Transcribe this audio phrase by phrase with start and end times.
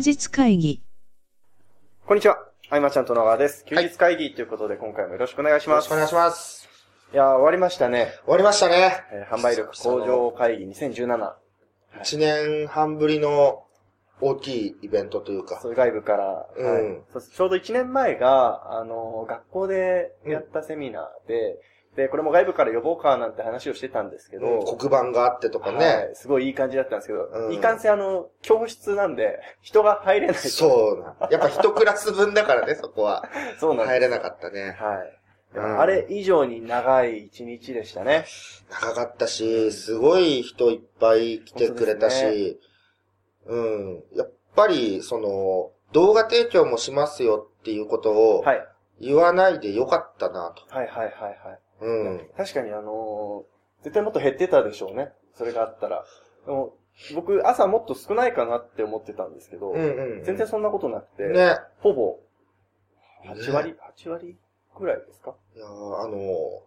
[0.00, 0.82] 日会議。
[2.06, 2.38] こんにちは。
[2.70, 3.64] あいまちゃんと野川です。
[3.64, 5.76] 休日会議ということで、今回もよろしくお願いします。
[5.76, 6.68] よろしくお願いします。
[7.12, 8.12] いやー、終わりましたね。
[8.24, 9.04] 終わりましたね。
[9.12, 11.32] えー販売力向上会議2017。
[12.02, 13.64] 1年半ぶりの
[14.20, 15.58] 大きいイベントというか。
[15.60, 21.58] そういう外部から、うんはいそうちょうど1年前が、あのー学校でやったセミナーで、
[22.00, 26.08] で、これも外部から呼ぼうかなんて話をしてたんですけど、黒板があってとかはね。
[26.12, 30.36] いすごいいい感じだったんですけど、うんいかんせんあの、教室なんで、人が入れない。
[30.36, 31.28] そうな。
[31.30, 33.22] やっぱ一クラス分だからね、 そこは。
[33.58, 33.86] そうなん。
[33.86, 34.76] 入れなかったね。
[34.78, 35.16] はい。
[35.52, 38.24] うんあれ以上に長い一日でしたね。
[38.70, 42.60] 長かったし、すごい人いっぱい来てくれたし、
[43.46, 44.04] うん。
[44.14, 48.66] やっぱり、その、動画提供もしますよっていうことをはい。
[49.00, 50.62] 言わないでよかったなと。
[50.74, 51.58] はいはいはいはい。
[51.80, 52.30] うん。
[52.36, 55.10] 確かにあのー絶対もっと減ってたでしょうね。
[55.34, 56.04] それがあったら。
[56.44, 56.74] でも、
[57.14, 60.24] 僕、朝もっと少ないかなって思ってたんですけど、うんうん。
[60.24, 61.56] 全然そんなことなくて、ね。
[61.78, 62.18] ほぼ、
[63.24, 63.74] 8ね割、
[64.04, 64.36] 8割
[64.78, 65.34] ぐらいですか？
[65.56, 66.18] いやーあのー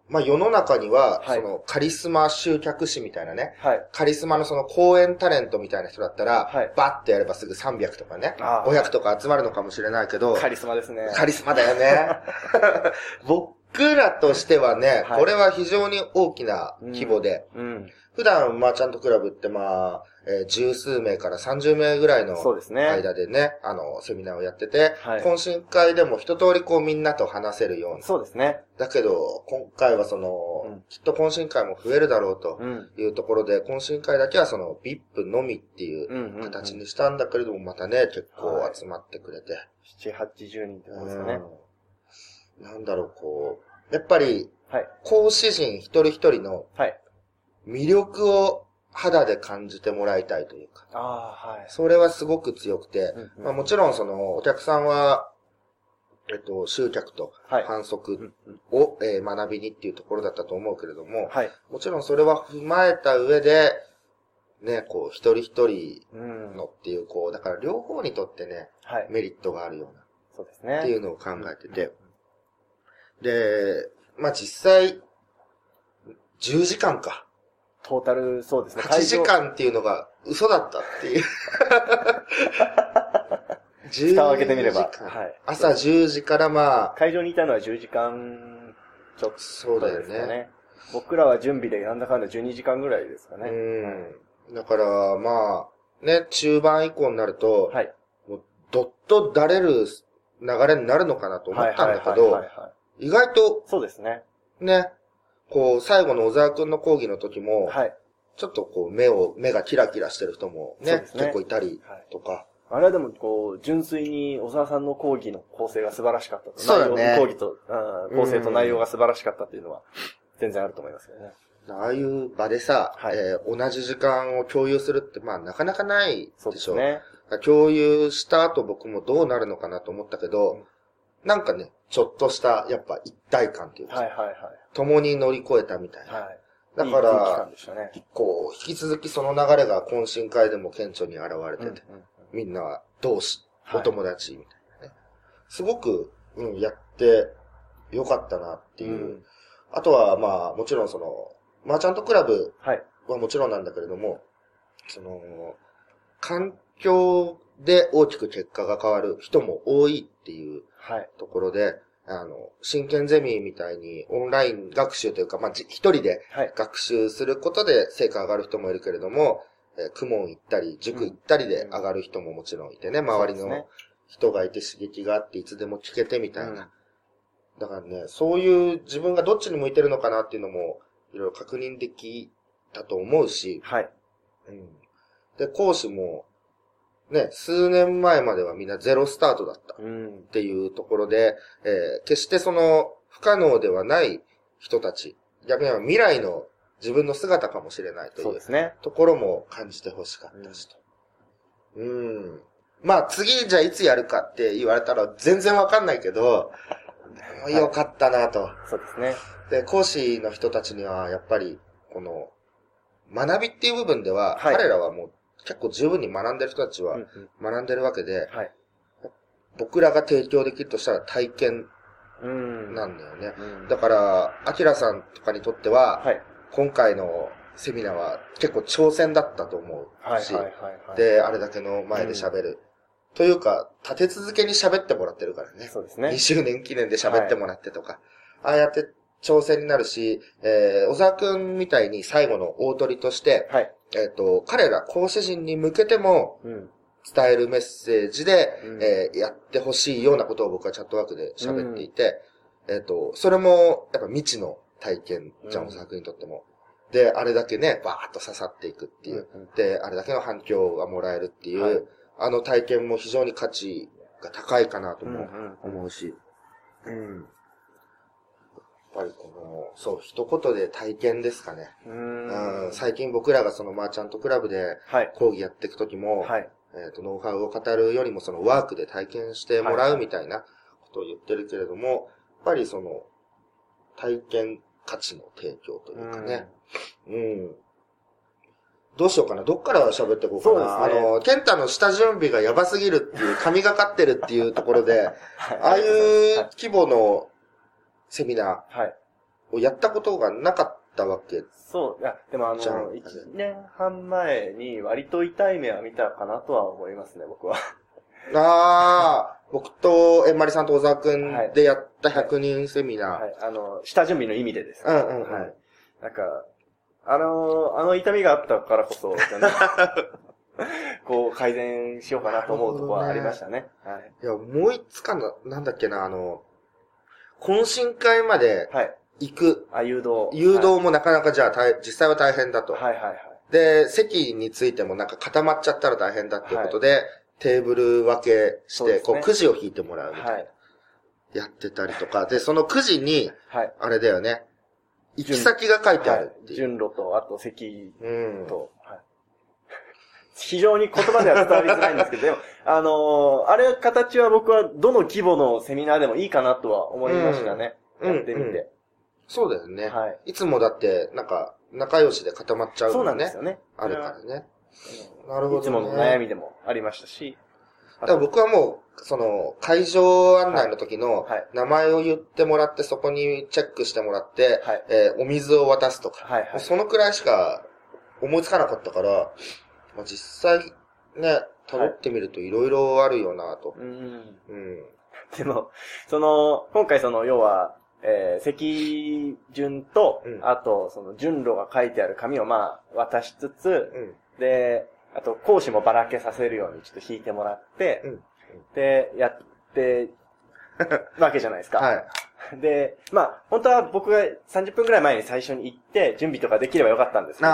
[0.08, 3.86] まあ、世の中には、はいその、カリスマ集客師みたいなね、はい。
[3.92, 11.08] カリスマのその講演タレントみたいな人だったら、はいバッてやればすぐ300とかね、あー500とか集まるのかもしれないけど、カリスマですね。
[11.14, 12.08] カリスマだよね。
[13.28, 13.54] 僕
[13.94, 17.90] らとしてはね、はいこれは非常に大きな規模で、うん。
[18.14, 22.84] 普段マーチャントクラブってまあ、えー十数名から30名ぐらいのそうですね。
[22.86, 28.02] 間でね、あの、セミナーをやってて、はい懇親会でも一通りこうみんなと話せるような。
[28.02, 28.60] そうですね。
[28.78, 30.30] だけど、今回はその、
[30.66, 32.90] うんきっと懇親会も増えるだろうとうん。
[32.96, 36.42] いうところで、懇親会だけはその VIP のみっていううんうん、うん。
[36.44, 39.58] 形にしたんだけれども、またね、結構集まってくれて。
[40.02, 41.34] 7、80人ってことですかね。
[41.34, 41.63] うん
[42.60, 43.60] なんだろう、こ
[43.90, 44.88] う、やっぱり、はい。
[45.04, 46.98] 講師陣一人一人のはい。
[47.66, 50.98] 魅力を肌で感じてもらいたいというか、あ
[51.44, 51.64] あ、はい。
[51.68, 55.30] それはすごく強くて、うんうんまあもちろんその、お客さんは、
[56.32, 57.64] えっと、集客とはい。
[57.64, 61.50] 反う則んうんを、えー学びにっていうところだったと思うけれども、はい。
[61.70, 63.72] もちろんそれは踏まえた上で、
[64.62, 66.56] ね、こう、一人一人うん。
[66.56, 69.06] のっていう、こう、だから両方にとってね、はい。
[69.10, 70.04] メリットがあるような、
[70.34, 70.78] そうですね。
[70.78, 71.92] っていうのを考えてて。
[73.22, 75.00] で、まあ実際、
[76.40, 77.26] 10時間か。
[77.82, 78.82] トータル、そうですね。
[78.82, 81.24] 8時間っていうのが嘘だったっていう。
[83.90, 84.80] 10 蓋を開けてみれば。
[84.80, 85.40] はい。
[85.46, 88.74] 朝10時からまあ、会場にいたのは10時間
[89.16, 90.00] ちょっそうだよ。
[90.00, 90.50] ね。
[90.92, 93.50] 僕らは準備でなんだかんだ12時間ぐらいですかね。
[93.50, 94.54] うん。
[94.54, 95.68] だからま
[96.02, 97.92] あ、ね、中盤以降になると、はい。
[98.28, 99.86] もうどっとだれる
[100.40, 102.42] 流れになるのかなと思ったんだけど
[102.98, 104.22] はいはいはいはい、はい意外とそうですね。
[104.60, 104.88] ね、
[105.50, 107.94] こう、最後の小沢くんの講義の時も、はい。
[108.36, 112.46] ちょっとこう、目を、目がキラキラしてる人もね、ね結構いたりはいとか。
[112.70, 116.58] あれはでも、こう、純粋に小沢さんの講義の構成が素晴らしかったと。
[116.58, 119.82] そうだね講義と、うん構成と内容が素晴らしかったっていうのは、
[120.38, 121.32] 全然あると思いますよね。
[121.68, 126.74] ああいう場でさ、はいえー同じ時間を共有するって、まあなかなかないそうでしょ。
[126.74, 127.00] で
[127.30, 127.38] すね。
[127.42, 130.66] 共有した後僕もどうなるのかなと思ったけど、
[131.24, 134.36] なんかね、ちょっとした、やっぱ一体感っていうか、はいはいはい。
[134.74, 136.12] 共に乗り越えたみたいな。
[136.12, 136.38] はい。
[136.76, 137.90] だから感、でしたね。
[138.12, 144.92] こう、引き続きその流れが懇親会でも顕著に現れてて、うんうんみんなは同志、はいお友達みたいなね。
[145.48, 147.28] すごく、うん、やって
[147.92, 148.90] よかったなっていう。
[148.90, 149.24] うん
[149.76, 151.32] あとは、まあ、もちろんその、
[151.64, 152.82] マーチャントクラブはい。
[153.08, 154.20] はもちろんなんだけれども、
[154.86, 155.20] その、
[156.20, 161.08] 環境で大きく結果が変わる人も多いっていうはい。
[161.18, 161.76] ところで、
[162.06, 166.52] あの、真剣ゼミみたいにオンライン学習というか、まあ、じ一人ではい。
[166.54, 169.42] 学習することで成果上がる人もいるけれども、
[169.78, 173.66] えー、クモン行ったり、塾行ったりで上がる人ももちろんいてね、周りの
[174.08, 176.50] 人がいて刺激があっていつでも聞けてみたいな。
[176.52, 176.68] うん
[177.58, 180.80] だからね、そういう自分がどっちに向いてるのかなっていうのも、
[181.12, 182.30] いろいろ確認でき
[182.72, 183.88] たと思うし、はい。
[184.48, 184.68] うん。
[185.38, 186.24] で、講師も、
[187.10, 190.22] ね、数年前まではみんなゼロスタートだったっうん。
[190.32, 194.22] ていうところで、えー決してその不可能ではない
[194.58, 195.16] 人たち、
[195.46, 196.46] 逆には未来の
[196.80, 198.72] 自分の姿かもしれないという。
[198.82, 200.76] ところも感じてほしかったしと。
[201.76, 202.40] うん。
[202.82, 206.52] まあ次じゃあいつやるかって言われたら全然わかんないけど、
[207.48, 208.50] よかったなと。
[208.68, 209.14] そうですね。
[209.50, 211.58] で、講師の人たちにはやっぱり、
[211.92, 212.30] この、
[213.14, 215.10] 学びっていう部分では、はい彼らはもう
[215.44, 216.98] 結構十分に学んでる人たちは
[217.42, 218.50] 学んでるわけで、はい。
[219.58, 221.66] 僕らが提供できるとしたら体験
[222.22, 222.74] うん。
[222.74, 223.34] なんだよね。
[223.38, 226.22] うんだから、アキラさんとかにとっては、はい。
[226.52, 230.34] 今回のセミナーは結構挑戦だったと思うし。
[230.96, 232.58] で、あれだけの前で喋る。
[233.14, 235.66] というか、立て続けに喋ってもらってるからね。
[235.66, 236.18] そうですね2。
[236.18, 238.00] 周年記念で喋ってもらってとか。
[238.42, 238.88] ああやって
[239.22, 243.72] 挑戦になるし、えー、小沢くんみたいに最後の大取りとして、はい。
[243.96, 246.70] えっ、と、彼ら講師陣に向けてもうん。
[247.14, 252.22] 伝えるメッセージで、うんえーやってほしいようなことを僕はチャットワークで喋っていて、
[252.66, 256.44] えっ、と、それも、やっぱ未知の体験じゃん、うん小沢くんにとっても。
[256.92, 259.28] で、あれだけね、バーッと刺さっていくっていう。
[259.34, 261.84] うんで、あれだけの反響がもらえるっていう、はい
[262.16, 263.88] あの体験も非常に価値
[264.22, 266.14] が高いかなともうんうん思うし。
[266.86, 267.26] うん。
[268.94, 271.70] やっぱりこの、そう、一言で体験ですかね。
[271.86, 275.12] うんうん、最近僕らがそのマーチャントクラブではい。
[275.14, 276.48] 講義やっていくときも、はい。
[276.74, 280.46] えっ、と、ノウハウを語るよりもそのワークで体験してもらうみたいなこ
[280.92, 282.00] とを言ってるけれども、やっ
[282.44, 283.02] ぱりその、
[283.96, 286.48] 体験価値の提供というかね。
[287.08, 287.54] うん。
[288.96, 289.42] どうしようかな。
[289.42, 290.88] どっから喋っていこうかな。
[290.88, 295.14] ねあの、ケンタの下準備がやばすぎるっていう、神がかってるっていうところで、あ
[295.62, 297.28] あいう規模の
[298.14, 298.94] セミナはい。
[299.52, 301.42] ーをやったことがなかったわけ。
[301.52, 307.56] そう、いや、でもあの、一年半前に割と痛い目は見たかなとは思いますね、僕は。
[308.34, 311.14] ああ、僕とえんまりさんと小沢くは
[311.44, 313.20] いんでやった100人セミナー。
[313.20, 313.36] はい。
[313.42, 314.84] あの、下準備の意味でです。
[314.86, 315.54] うんうんうんはい。
[316.00, 316.44] なんか、
[317.06, 319.14] あの、あの痛みがあったからこそ、
[321.04, 323.66] こう、改善しようかなと思うところはありましたね。
[323.84, 324.12] はい。
[324.22, 326.42] いや、もう一つかな、なんだっけな、あの、
[327.44, 328.94] 懇親会まではい。
[329.20, 329.68] 行く。
[329.72, 330.30] あ、誘導。
[330.32, 332.72] 誘導もなかなかじゃあ大、実際は大変だと。
[332.72, 333.16] はいはいはい。
[333.52, 337.02] で、席についてもなんか固まっちゃったら大変だっていうことで、
[337.38, 340.32] テーブル分けして、ねこう、くじを引いてもらうみたいな。
[340.32, 340.48] はい。
[341.34, 342.26] やってたりとか。
[342.26, 343.72] で、そのくじに、はい。
[343.78, 344.42] あれだよね、
[345.16, 346.56] 行き先が書いてあるっていう。
[346.56, 348.08] 順路と、あと席う
[348.44, 348.46] ん。
[348.48, 348.98] と、はい。
[350.34, 352.36] 非常に言葉では伝わりづらいんですけど、でも、
[352.66, 357.76] あのーあれ形は僕はどの規模のセミナーでもいいかなとは思いましたね。
[358.00, 358.68] うんやってみて。
[359.28, 359.88] そうだよね。
[359.88, 360.18] はい。
[360.26, 363.36] いつもだって、なんか、仲良しで固まっちゃうそうなんです。
[363.36, 363.58] よね。
[363.76, 364.44] あるからね。
[365.28, 365.58] なるほど、ね。
[365.60, 367.38] いつもの悩みでもありましたし。
[368.00, 374.84] だから僕はもう、その、会場案内の時のはい、名前を言ってもらって、そこにチェックしてもらって、はい。
[374.88, 376.60] えーお水を渡すとか、はいはい。
[376.60, 377.62] そのくらいしか
[378.20, 379.32] 思いつかなかったから、
[379.96, 380.72] まあ、実際
[381.16, 383.74] ね、辿ってみると色々あるよなと。
[383.78, 384.38] うん。
[384.48, 384.84] うん。
[385.36, 385.70] でも、
[386.08, 394.14] その、今回その、要は、えー、席順と、うんあと、その、順路が書いてある紙をまあ、渡しつつ、うん。
[394.38, 398.20] で、あと、講師もばらけさせるようにちょっと引いてもらって、うん
[398.74, 399.40] で、やっ
[399.74, 400.10] て、
[401.18, 401.78] わけじゃないですか。
[401.78, 402.04] はい。
[402.60, 407.50] で、まあ、本当は僕が30分くらい前に最初に行って、準備とかできればよかったんですけど、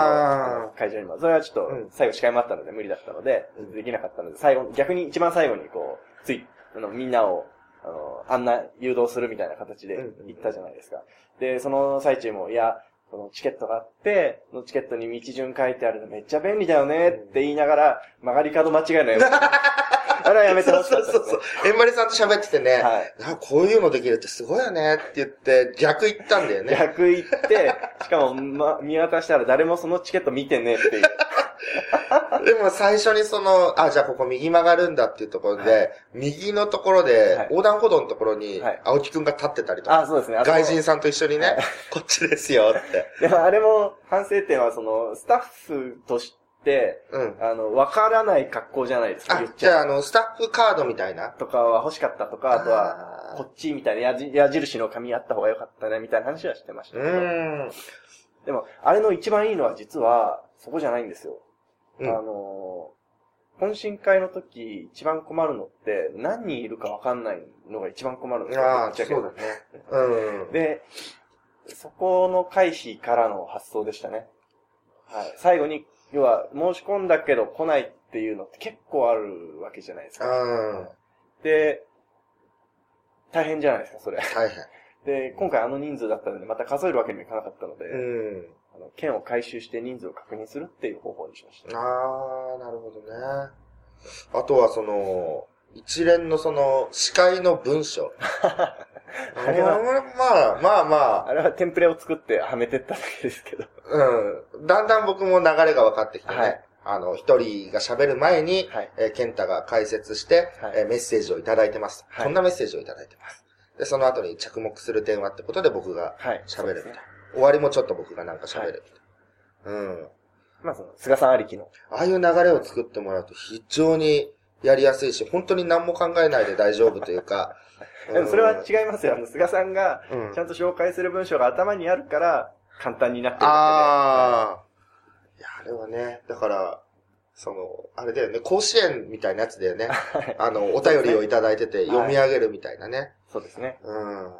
[0.77, 1.17] 会場にも。
[1.19, 6.45] それはちょっとうん、最後司会もあったので無理だったので、うんできなかったので、最後、逆に一番最後にこう、つい、
[6.75, 7.45] あの、みんなを、
[7.83, 11.01] あの、案内、誘導するみたいな形でうん行ったじゃないですか。
[11.39, 12.77] で、その最中も、いや、
[13.09, 19.29] そのチケットがあって、そのチケットに道順書いてあるのめっちゃ便利だよねって言いながら、曲がり角間違えるのやめて。
[20.31, 21.13] あれはやめてほしかったね。
[21.13, 21.41] そうそうそう。
[21.65, 23.13] えんまりさんと喋っててね、はい。
[23.23, 26.75] あこういうのできるってすごいよねって言って、逆言ったんだよね。
[26.77, 31.03] 逆行って、 しかも、ま、見渡したら誰もそのチケット見てねっていう。
[32.45, 40.37] でも最初にその、あ、じゃあここ右曲がるんだっていうところで、は右のところで、はい横断歩道のところにはい、青木くんが立ってたりとか、あ、そうですね。
[40.43, 41.57] 外人さんと一緒にね、はい
[41.91, 43.07] こっちですよって。
[43.21, 46.40] でもあれも反省点は、その、スタッフとして、
[47.11, 47.37] うん。
[47.41, 49.39] あの、わからない格好じゃないですか。
[49.39, 51.29] あじゃああの、スタッフカードみたいな？
[51.29, 57.17] とかは欲しかったとか、あとは、こっちみたいな矢印の紙あった方が良かったね、みたいな話はしてましたうけど。
[58.45, 61.39] でも、あれの一番いいのは実は、そこじゃないんですよ。
[61.99, 68.65] うんあのー、懇親会の時、一番困るのって、何人いるかわかんないのが一番困るんですよ。
[68.65, 69.33] ああ、そうだね。
[69.91, 70.51] うん。
[70.51, 70.83] で、
[71.67, 74.27] そこの回避からの発想でしたね。
[75.05, 75.33] はい。
[75.37, 80.27] 最後に、要は、申し込んだけど来ないっていうのって結構あるわけじゃないですか。
[80.27, 80.89] うん。
[81.43, 81.83] で、
[83.31, 84.19] 大変じゃないですか、それ。
[84.35, 84.57] 大変。
[85.05, 88.55] で、今回あの人数だったので、また数えるわけにもいかなかったので、うん。
[88.75, 91.77] あの券を回収して人数を確認するっていう方法にしました。
[91.77, 93.51] ああ、なるほどね。
[94.33, 98.11] あとはその、一連のその、司会の文章。
[99.35, 99.79] あれは
[100.17, 103.65] まあまあまあれはテンプレを作ってはめてっただけですけど。
[103.91, 103.97] あ、
[104.57, 104.67] うん。
[104.67, 106.37] だんだん僕も流れが分かってきてね。
[106.37, 108.91] はいあの、一人が喋る前に、はい。
[108.97, 113.45] えー、ケンタが解説して、はいえーメッセージをいただいてます、はいこんなメッセージをいただいてます。
[113.77, 116.43] で、その後に着目する点はってことで僕がはい。
[116.47, 116.63] 喋るみたいな。
[116.63, 116.93] そうですね
[117.33, 119.79] 終わりもちょっと僕がなんか喋るみたいな。
[119.79, 120.07] うん。
[120.63, 121.69] まあその、菅さんありきの。
[121.91, 124.31] ああいう流れを作ってもらうと非常に
[124.63, 127.55] やりやすいし、本当に何も考えないで大丈夫というか。
[128.11, 129.15] でもそれは違いますよ。
[129.15, 134.63] あの、菅さんが、うんちゃんと紹介する文章が頭にあるから、簡単になってるだああ。
[135.37, 136.81] いや、あれはね、だから、
[137.35, 139.89] その、あれだよね、甲子園みたいなやつだよね。
[140.37, 143.13] あの、お便りをいただいてて読み上げるみたいなね。
[143.29, 143.79] そうですね。
[143.83, 144.33] うん。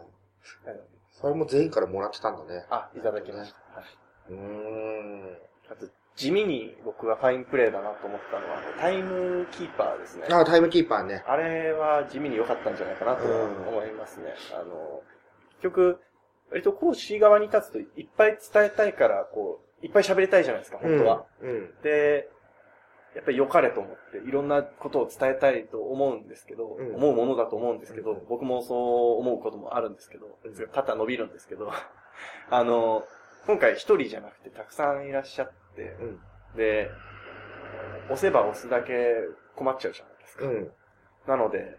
[1.11, 2.65] それも全員からもらってたんだね。
[2.69, 3.79] あ、いただきました。
[3.79, 3.85] はい
[4.29, 5.37] うーん。
[5.69, 10.25] あと、地味に僕がファインプレーだなと思ったのは、タイムキーパーですね。
[10.29, 11.23] あ、タイムキーパーね。
[11.25, 14.33] あれは地味に良かったんじゃないかなと思いますね。
[14.53, 15.01] あの、
[15.61, 15.99] 結局、
[16.49, 21.25] 割と講師側に立つといっぱい伝えたいから、こう、いっぱい喋りたいじゃないですか、本当は。
[21.41, 21.49] うん。
[21.49, 21.81] うん。
[21.81, 22.29] で、
[23.15, 31.71] やっぱり良かれと思って、いろんなことを伝えたいと思うんですけど、うん思うものだと思うんですけど、うん僕もそう思うこともあるんですけどうん、肩伸びるんですけど、
[32.49, 33.05] あの、
[33.45, 36.19] 今回一人じゃなくてたくさんいらっしゃって、うん。
[36.57, 36.89] で、
[38.05, 38.93] 押せば押すだけ
[39.55, 40.45] 困っちゃうじゃないですか。
[40.45, 40.71] うん。
[41.27, 41.77] なので、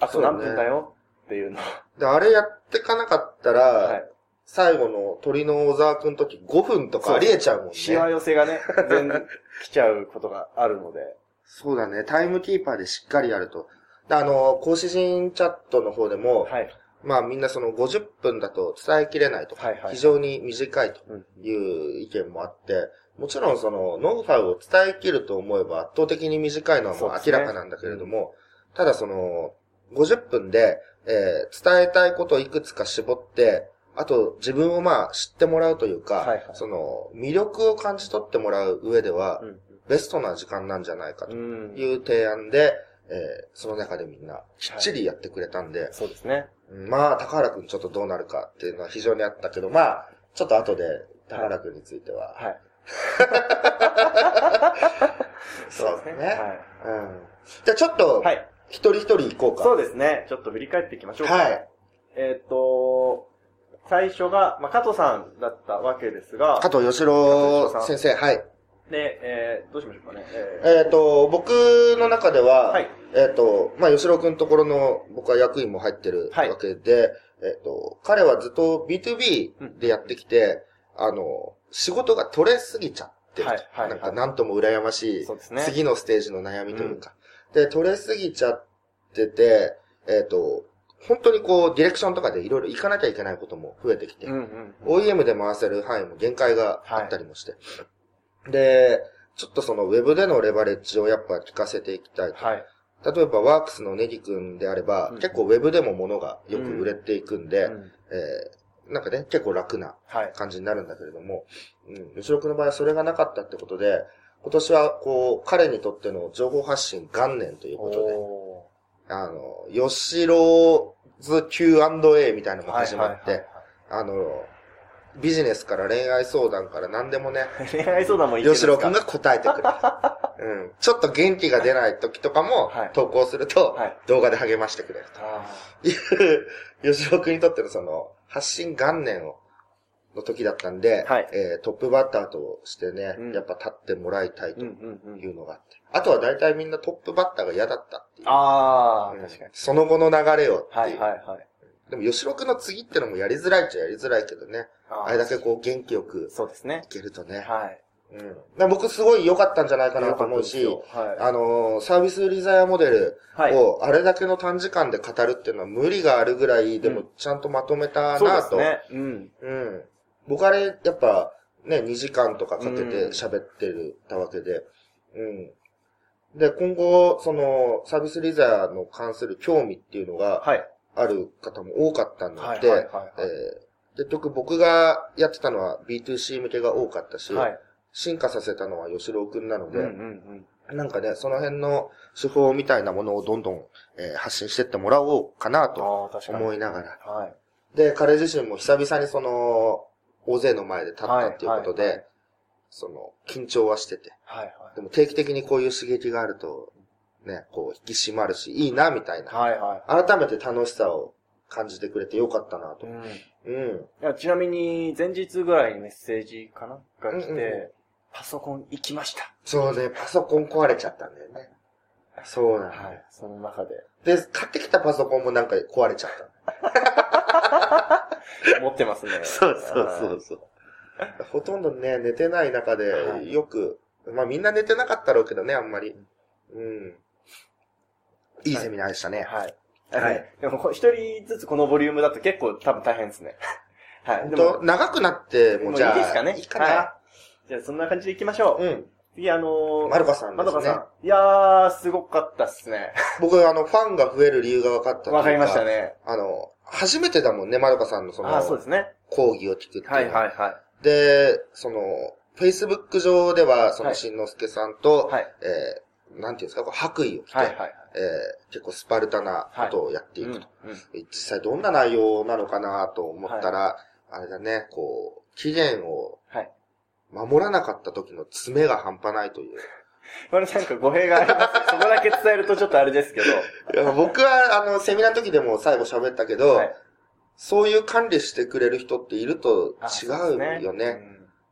[0.00, 0.94] あと何分だよ
[1.26, 1.62] っていうのを、
[1.98, 4.08] で、あれやってかなかったら、はい。
[4.44, 7.74] 最後の鳥の小沢くんの時5分とかありえちゃうもんね。
[7.74, 9.26] しわ寄せがね、全然
[9.62, 12.04] 来ちゃうことがあるので、そうだね。
[12.04, 13.68] タイムキーパーでしっかりやると。
[14.08, 16.74] であの、講師陣チャットの方でも、はい。
[17.04, 21.24] まあみんなその50分だと伝えきれないとか、はいはい非常に短いとうん。
[21.44, 28.34] いう意見もあって、もちろんそのノウハウを伝えきると思えば圧倒的に短いのはもう明らかなんだけれども、
[28.74, 29.52] ただその
[29.94, 36.44] 50分で、えー伝えたいことをいくつか絞って、あと自分をまあ知ってもらうというか、はいはい。
[36.54, 39.60] その魅力を感じ取ってもらう上では、うん。
[39.88, 41.74] ベストな時間なんじゃないかとうん。
[41.76, 42.72] いう提案で、
[43.10, 46.46] えーその中でみんなきっちりやってくれたんで、そうですね。
[46.72, 52.58] うんまあ、高原くんちょっとどうなるかっていうのは非常にあったけど、まあ、ちょっと後で高原くんについては、はい。
[55.68, 56.26] そうですね。
[56.26, 57.22] はうん。
[57.64, 58.48] じゃあちょっとい。、はい。
[58.68, 59.64] 一人一人行こうか。
[59.64, 60.24] そうですね。
[60.28, 61.34] ちょっと振り返っていきましょうか。
[61.34, 61.68] はい。
[62.16, 63.28] えっ、と、
[63.88, 68.44] 最初が、まあ、加藤さんだったわけですが、加藤義郎先生、はい。
[68.90, 70.24] で、えー、どうしましょうかね。
[70.64, 71.50] ええっ、と、僕
[71.98, 77.12] の中では、はいえっ、と、まあ、吉郎くんところの僕は役員も入ってるはいわけで、
[77.42, 80.62] えっ、と、彼はずっと B2B でやってきて、
[80.96, 83.54] あの、仕事が取れすぎちゃってると。
[83.54, 87.14] はいはいなんかなんとも羨ましい、そうですね次のステージの悩みというか。
[87.54, 88.66] で、取れすぎちゃっ
[89.14, 90.64] てて、えっ、と、
[91.08, 95.02] 本当にこう、ディレクションとかでいろいろ行かなきゃいけないことも増えてきて、ー、うんうん。
[95.02, 97.54] OEM で回せる範囲も限界があったりもして。
[98.50, 99.00] で、
[99.36, 102.44] ちょっとそのウェブでのレバレッジをやっぱ聞かせていきたいと。
[102.44, 102.64] はい。
[103.04, 110.32] 例えばワークスのネギ君であれば、うん結構ウェブでも物がよく売れていくんで、うんえーなんかね、結構楽なはい。
[110.34, 111.44] 感じになるんだけれども、
[111.88, 114.04] うん、吉郎君の場合はそれがなかったってことで、
[114.42, 118.66] 今年はこう、彼にとっての情報発信元年ということで、お
[119.08, 123.46] あの、吉郎ズ Q&A みたいなのーも始まって、はいはい
[123.90, 124.44] あの、
[125.20, 128.66] ビジネスから恋愛相談から何でもね、はい恋愛相談もいいですか？
[128.66, 129.68] 吉郎くんが答えてくれる。
[130.38, 130.72] うん。
[130.80, 135.46] ちょっと元気が出ない時とかもはい、投稿するとはい、動画で励ましてくれるあ
[135.82, 135.92] とい
[136.36, 139.36] う、吉郎くんにとってのその、発信元年を、
[140.16, 144.60] の時だったんで、はいえートップバッターとしてね、うんやっぱ立ってもらいたいと。
[144.64, 144.66] い
[145.30, 145.76] うのがあって。
[145.92, 148.28] あとは大体みんなトップバッターが嫌だったっていう。
[148.28, 149.50] ああ、うん確かに。
[149.52, 150.78] その後の流れをっていう。
[150.78, 151.46] はいはいはい。
[151.92, 154.66] でも吉郎くんの次ってのもやりづらいっちゃやりづらいけどね。
[154.88, 156.88] あれだけこう元気よくそうですねい。
[156.88, 157.40] けるとね。
[157.40, 157.78] はい。
[158.58, 158.68] うん。
[158.70, 163.52] 僕すごい良かったんじゃないかなと思うし、よかったですよあのーサービスリザヤモデルはい。
[163.54, 163.62] はい。
[163.62, 168.48] をあれだけの短時間で語るっていうのは無理があるぐらい、でもちゃんとまとめたそうでなと。
[168.48, 168.80] すね。
[168.90, 169.30] うん。
[169.42, 169.82] うん。
[170.28, 171.34] 僕あれ、やっぱ
[171.66, 174.64] ね、2時間とかかけうんて喋ってるたわけで、
[175.14, 175.50] うん。
[176.34, 180.68] で、今後、その、サービスリザヤの関する興味っていうのがはい。
[180.94, 182.60] ある方も多かったんはい。
[183.96, 187.58] で、結局僕がやってたのは B2C 向けが多かったし、はい。
[187.92, 190.76] 進化させたのは吉郎くんなので、うんうんうん。
[190.76, 193.64] なんかね、その辺の手法みたいなものをどんどん、
[193.98, 196.10] えー発信してってもらおうかなと。
[196.28, 197.12] 思いながら。
[197.12, 197.34] はい。
[197.76, 199.86] で、彼自身も久々にその、
[200.24, 202.06] 大勢の前で立ったっていうことで、はいはいはい
[202.74, 204.12] その、緊張はしてて。
[204.24, 204.76] はいはい。
[204.76, 206.72] でも定期的にこういう刺激があると、
[207.24, 209.30] ね、こう引き締まるし、いいな、みたいな。
[209.30, 210.04] はいはい。
[210.06, 211.14] 改めて楽しさを
[211.48, 212.90] 感じてくれてよかったなとう。
[212.90, 213.02] ん。
[213.44, 213.88] うん。
[214.02, 216.78] いやちなみに、前日ぐらいにメッセージかな？
[217.00, 217.72] が来て、うんうんう
[218.14, 219.32] パソコン行きました。
[219.44, 221.48] そうね、パソコン壊れちゃったんだよね。
[222.24, 222.82] そうなんだよ。
[222.88, 223.04] はい。
[223.10, 223.70] その中で。
[224.04, 228.08] で、買ってきたパソコンもなんか壊れちゃった。
[228.60, 229.12] 持ってますね。
[229.24, 230.40] そうそうそうそう。
[231.30, 235.96] ほとんどね、寝てない中はで、いよく、まあみんな寝てなかったろうけどね、あんまり。
[236.54, 236.94] うん。
[238.44, 239.22] いいセミナーでしたね。
[239.28, 239.54] はい。
[239.90, 240.24] はいはい。
[240.40, 243.36] でも、こ一人ずつこのボリュームだと結構多分大変ですね。
[244.04, 244.20] はい。
[244.22, 244.62] 本でも、当？
[244.62, 245.94] 長くなって、ももういいうじゃあ。
[245.94, 246.34] ですかね。
[246.36, 246.64] いいかな？
[246.64, 246.72] は
[247.46, 247.48] い。
[247.48, 248.64] じゃあ、そんな感じで行きましょう。
[248.64, 248.86] うん。
[249.14, 250.44] 次、あのー、まどかさんですね。
[250.44, 251.06] まどかさん。
[251.06, 252.94] いやー、すごかったっすね。
[253.20, 255.64] 僕、あの、ファンが増える理由が分かったわかりました。
[255.64, 255.96] ね。
[256.06, 258.92] あの、初めてだもんね、まどかさんのその、あー、そうですね。
[259.10, 259.98] 講義を聞くっていうのは。
[259.98, 261.80] はいはいはで、その、
[262.38, 265.12] Facebook 上では、その、はいしんのすけさんと、い。
[265.12, 265.34] はい。
[265.42, 265.82] えー、
[266.16, 267.74] なんていうんですか、こう白衣を着て、はいはい。
[267.94, 270.48] えー、結構スパルタなことをやっていくと。
[270.64, 273.76] うんうん実際どんな内容なのかなと思ったら、
[274.10, 276.50] あれだね、こう、期限をはい。
[277.10, 279.58] 守らなかった時の爪が半端ないという。
[280.30, 281.60] これなんか語弊がありますね。
[281.68, 283.26] そこだけ伝えるとちょっとあれですけど。
[283.82, 286.76] いや僕は、あの、セミナーの時でも最後喋ったけど、はい
[287.36, 291.00] そういう管理してくれる人っているとあ違そうですうよね。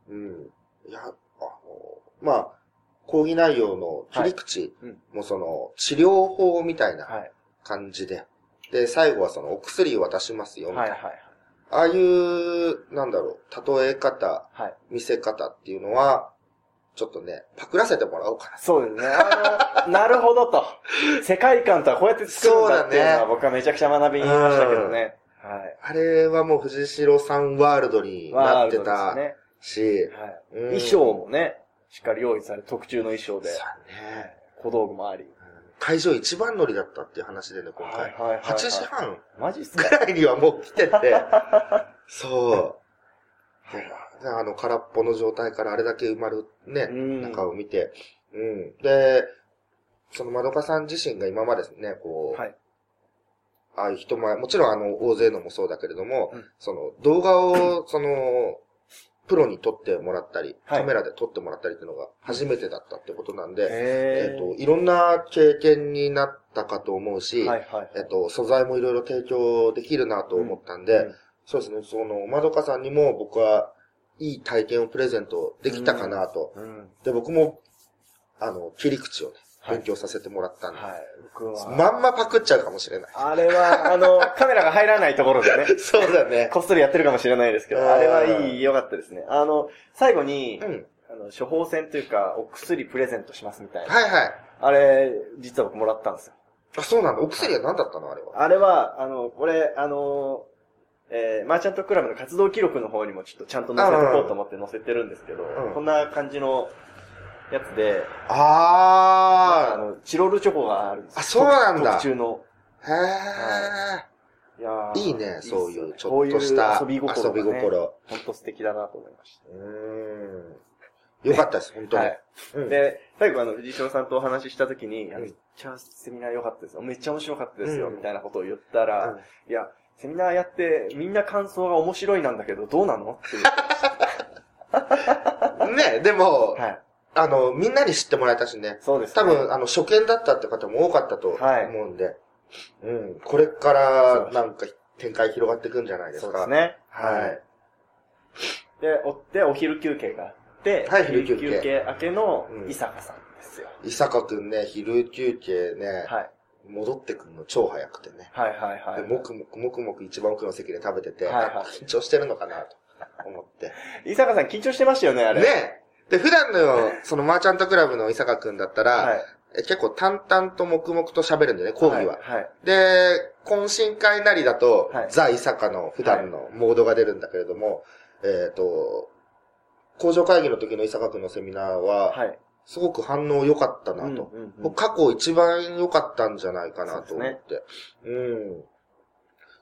[0.07, 0.49] うん。
[0.87, 1.13] いや、あの、
[2.21, 2.51] まあ、
[3.11, 4.73] 講義内容の切り口
[5.13, 7.31] もその、治療法みたいなはい。
[7.63, 8.23] 感じで、
[8.71, 10.99] で、最後はその、お薬を渡しますよ、みたいいはい。
[11.73, 14.75] ああいう、なんだろう、例え方、はい。
[14.89, 16.31] 見せ方っていうのは、
[16.95, 18.57] ちょっとね、パクらせてもらおうかな。
[18.57, 19.07] そうですね。
[19.07, 20.63] あの、 なるほどと。
[21.23, 25.15] 世界観とはこうやって作るんだっていうのそうだねは僕はめちゃくちゃ学びにましたけどね。
[25.41, 25.77] はい。
[25.81, 29.15] あれはもう藤代さんワールドになってた
[29.61, 30.09] し、ね。
[30.15, 30.41] はい。
[30.53, 31.60] うん衣装もね、
[31.91, 34.33] しっかり用意され、特注の衣装でそう、ね。
[34.63, 35.25] 小道具もあり。
[35.77, 38.01] 会場一番乗りだったっていう話でね、今回。
[38.01, 41.21] はいはいはいはい8時半マジっすぐからいにはもう来てて、
[42.07, 44.23] そう。
[44.23, 47.91] であの、空っぽの状態からあれだけ埋まるね、うん中を見て、
[48.33, 48.77] うん。
[48.77, 49.25] で、
[50.11, 52.55] そのまどかさん自身が今までね、こう、はい。
[53.75, 58.59] ああいう人前、もちろんあの、大勢のもそうだけれども、うんその、動画を、その、
[59.31, 67.91] プロに撮ってもらったり、はいカメラで撮ってもらったりっていうのが初めてだったってことなんで、えへっ、と、いろんな経験になったかと思うし、はいはい。
[67.95, 73.73] えっ、と、素材もいろいろ提供できるなと思ったんで、うんそうですね、その、まどかさんにも僕は
[74.19, 76.53] いい体験をプレゼントできたかなと。
[76.55, 76.89] うん。
[77.03, 77.59] で、僕も、
[78.39, 80.93] あの、切り口をね、はい勉強させてもらったんで、はい。
[81.35, 81.69] 僕は。
[81.69, 83.11] まんまパクっちゃうかもしれない。
[83.13, 86.49] あれは、あの、カメラが入らないところでね、 そうだね。
[86.51, 89.23] こっそりやってるかもしれないですけど、うんあれはいい、良かったですね。
[89.27, 90.85] あの、最後にう、ん。
[91.09, 93.93] あの、処方箋というか、お薬プレゼントしますみたいな。
[93.93, 94.33] はいはい。
[94.61, 96.33] あれ、実は僕もらったんですよ。
[96.77, 97.21] あ、そうなんだ。
[97.21, 98.11] お薬は何だったの？
[98.11, 98.41] あれは。
[98.41, 100.45] あれは、あの、これ、あの、
[101.09, 106.69] えー、マーチャントクラブの活動記録の方にもちょっとちゃんと載せとこうと思って載せてるんですけど、うんこんな感じの
[107.51, 112.39] やつで、ああの、チロルチョコがあるんですよあそうなんだ特注の。
[112.83, 112.93] ー。
[112.93, 117.39] へいやーいいねそういうねちょっとした遊び心、ね。
[117.39, 117.93] 遊び心。
[118.07, 119.57] ほんと素敵だなと思いましー。
[119.57, 121.31] うーん。
[121.31, 122.03] よかったです、本当た。
[122.03, 122.09] に。
[122.09, 122.19] はい。
[122.55, 126.81] うんで、最後あの、藤代さんとお話ししたときに、いやうんめっちゃセミナー良かったですよ。
[126.81, 133.19] めっちゃ面白かったですよ、うんみたいなことを言ったら、うんいや、セミナーやって、みんな感想が面白いなんだけど、どうなの？
[133.27, 133.41] って言
[134.81, 136.81] ってね、でも、はい。
[137.13, 138.77] あの、みんなに知ってもらえたしね。
[138.81, 139.15] そうです、ね。
[139.15, 142.15] 多分、あの、初見だったって方も多かったと思はいうんで、
[142.83, 143.19] うん。
[143.23, 144.65] これから、なんか、
[144.97, 146.31] 展開広がっていくんじゃないですか。
[146.31, 146.49] そうです。
[146.49, 146.77] ね。
[146.89, 147.41] はい。
[148.81, 153.67] で、追って、お昼休憩があって、はい昼休憩休憩明けのうん伊坂さんですよ。
[153.83, 156.29] 伊坂くんね、昼休憩ね、はい。
[156.67, 158.29] 戻ってくるの超早くてね。
[158.31, 159.01] はいはいはい。
[159.01, 162.77] で、もくもくもくもく一番奥の席で食べてて、はいはいあ緊張してるのかなと
[163.25, 163.71] 思って。
[164.05, 165.41] 伊坂さん緊張してましたよね、あれ。
[165.41, 165.80] ね
[166.11, 169.21] で、普段の、そのマーチャントクラブの伊坂くんだったら、はい。
[169.53, 172.19] え結構淡々と黙々と喋るんだよね、講義は。
[172.21, 172.35] はい。
[172.35, 177.83] はいで、懇親会なりだと、はいザ・伊坂の普段のモードが出るんだけれども、
[178.23, 179.09] えっ、と、
[179.97, 182.39] 工場会議の時の伊坂くんのセミナーは、はい。
[182.65, 184.31] すごく反応良かったなと。
[184.33, 187.63] うんうんうん僕過去一番良かったんじゃないかなと思って。
[188.05, 188.63] うん。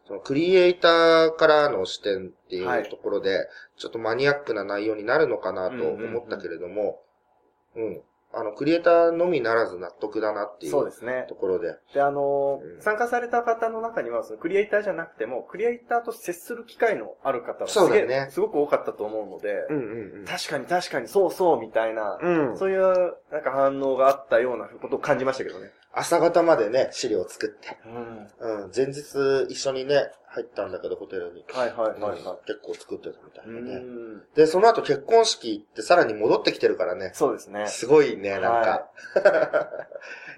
[0.09, 6.99] そのクリエイターからの視点っていはいうところで、ちょっとマニアックな内容になるのかなと思ったけれども、
[7.75, 8.01] うん。
[8.33, 11.35] あの、クリエイターのみならず納得だなっていうそうですねと。
[11.35, 11.75] ころで。
[11.93, 20.25] で、あのーうん参加された方の中には、そのクリエイターじゃなくても、クリエイターと接する機会のある方がすげねすごく多かったと思うので、うんうんうん。
[20.25, 22.57] 確かに確かにそうそうみたいな、うん。
[22.57, 25.71] そういうなんか反応があったようなことを感じましたけどね。
[25.99, 27.77] 朝方までね、資料を作って。
[27.85, 27.89] う
[28.47, 28.63] ん。
[28.63, 28.71] うん。
[28.73, 31.43] 前日一緒にね、入ったんだけど、ホテルに。
[31.49, 32.19] はいはいはいはい。
[32.19, 33.75] うん結構作ってたみたいうなね。
[33.79, 34.21] ん。
[34.33, 37.11] で、その後結婚式行ってさらに戻ってきてるからね。
[37.13, 37.67] そうですね。
[37.67, 38.89] すごいね、なんか。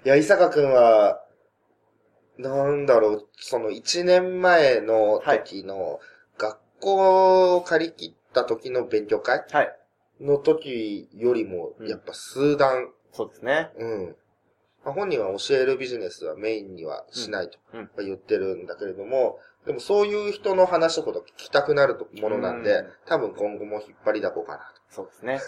[0.04, 1.22] い、 や、伊坂くんは、
[2.38, 6.00] なんだろう、その1年前の時の、
[6.38, 9.78] 学校を借り切った時の勉強会はい。
[10.20, 13.70] の時よりも、うんやっぱ数段、そうですね。
[13.76, 14.16] うん。
[14.84, 25.40] まあ、本人は教えるビジネスはメインにはしないとうん言ってるんだけれども、でもそういう人の話ほど聞きたくなるものなんで、うん多分今後も引っ張りだこうかなそうですね。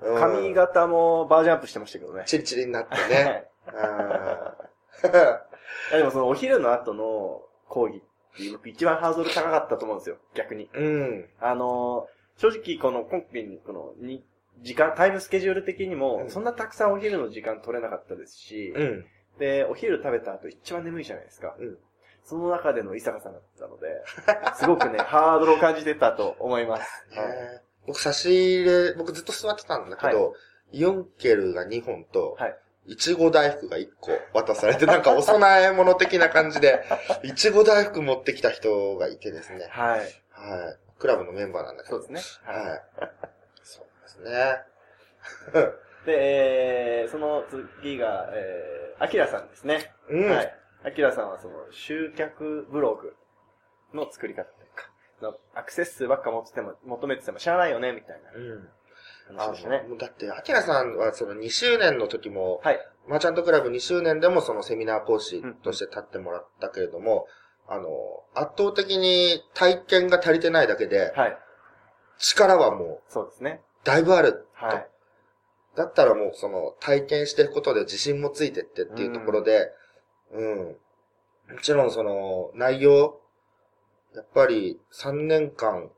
[0.00, 0.02] と。
[0.02, 2.22] うん髪型もバージョンアップしてましたけどね。
[2.26, 3.44] チリチリになってはね。
[5.92, 8.00] でもそのお昼の後の講義っ
[8.36, 10.68] ていう僕一番ハードル高かったと思うんですよ、逆に。
[10.72, 10.82] ーう
[11.14, 11.28] ん。
[11.40, 14.24] あのー、正直この今回このに
[14.62, 19.04] 時間、タイムスケジュール的にも、うんそんなたくさんお昼の時間取れなかったですし、うん。
[19.38, 21.54] で、お昼食べた後一番眠いじゃないですか。
[21.58, 21.78] うん
[22.24, 23.86] その中での伊坂さんだったので、
[24.58, 27.06] すごくね、 ハードルを感じてたと思います。
[27.16, 30.34] はいね僕差し入れ、僕ずっと座ってたんだけど、
[30.70, 32.58] ユンケルが2本と、はい。
[32.88, 36.84] いちご大福が1個渡されて、なんかお供え物的な感じで、
[37.24, 39.66] いちご大福持ってきた人がいてですね。
[39.70, 40.00] はい。
[40.00, 40.08] はい。
[40.98, 41.96] クラブのメンバーなんだけど。
[42.02, 42.52] そうですね。
[42.52, 42.82] はい。
[44.18, 44.62] ですね。
[46.06, 47.44] で、えー、その
[47.82, 49.92] 次が、えー、アキラさんですね。
[50.08, 50.30] うん。
[50.30, 50.54] はい。
[50.84, 53.16] アキラさんはその、集客ブログ
[53.92, 58.70] の作り方というか、のアクセス数ばっか持ってても、求めてても仕方ないよね、みたいうん。
[59.36, 59.84] な話でしたね。
[59.98, 62.80] だって、アキラさんはその2周年の時も、はい。
[63.06, 67.26] マーチャントクラブ2周年でもそのセミナー講師として立ってもらったけれども、
[67.66, 67.88] あの、
[68.34, 71.38] 圧倒的に体験が足りてないだけで、はい。
[72.18, 73.62] 力はもう、そうですね。
[73.88, 74.66] だいぶあると。
[74.66, 74.88] はい。
[75.74, 79.70] だったらもうその体験していくことで自信もついてってっていうところで、
[80.32, 80.58] うん。
[81.54, 83.18] もちろんその内容、
[84.14, 85.90] やっぱり3年間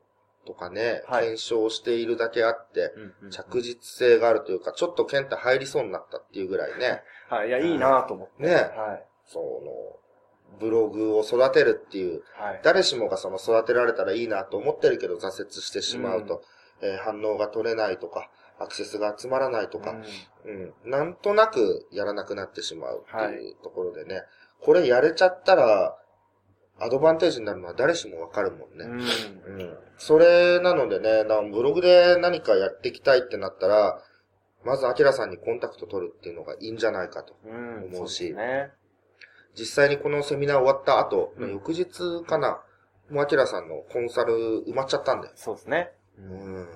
[0.47, 7.49] とかね、はい検証しているだけあって、うんうん着実性があるというか、ちょっとケンタ入りそうになったっていうぐらいね、 はい。
[7.49, 8.45] いや、いいなと思って。
[8.45, 9.07] ねはい。
[9.27, 12.61] その、ブログを育てるっていう、はい。
[12.63, 16.43] 誰しもがその育てられたらいいなと思ってるけど挫折してしまうと、
[16.83, 19.93] えー反応が取れないとか、アクセスが集まらないとか、
[20.45, 20.91] うんうん。
[20.91, 24.23] なんとなくやらなくなってしまうっていうところでね、
[24.61, 25.97] これやれちゃったら、
[26.79, 28.85] アドバンテージになるのは誰しもわかるもんね。
[28.85, 29.61] うん。
[29.61, 29.79] うん。
[29.99, 34.03] それなのでね、なブログで何かやっていきたいってなったら、
[34.65, 37.35] まずアキラさんにコンタクト取るっていうのがいいんじゃないかと。
[37.45, 37.85] うん。
[37.95, 38.73] 思うしそですね。
[39.59, 42.63] 実際にこのセミナー終わった後、うん翌日かな、
[43.11, 44.35] もうアキラさんのコンサル
[44.67, 45.33] 埋まっちゃったんだよ。
[45.37, 45.93] そうですね。
[46.29, 46.69] うん。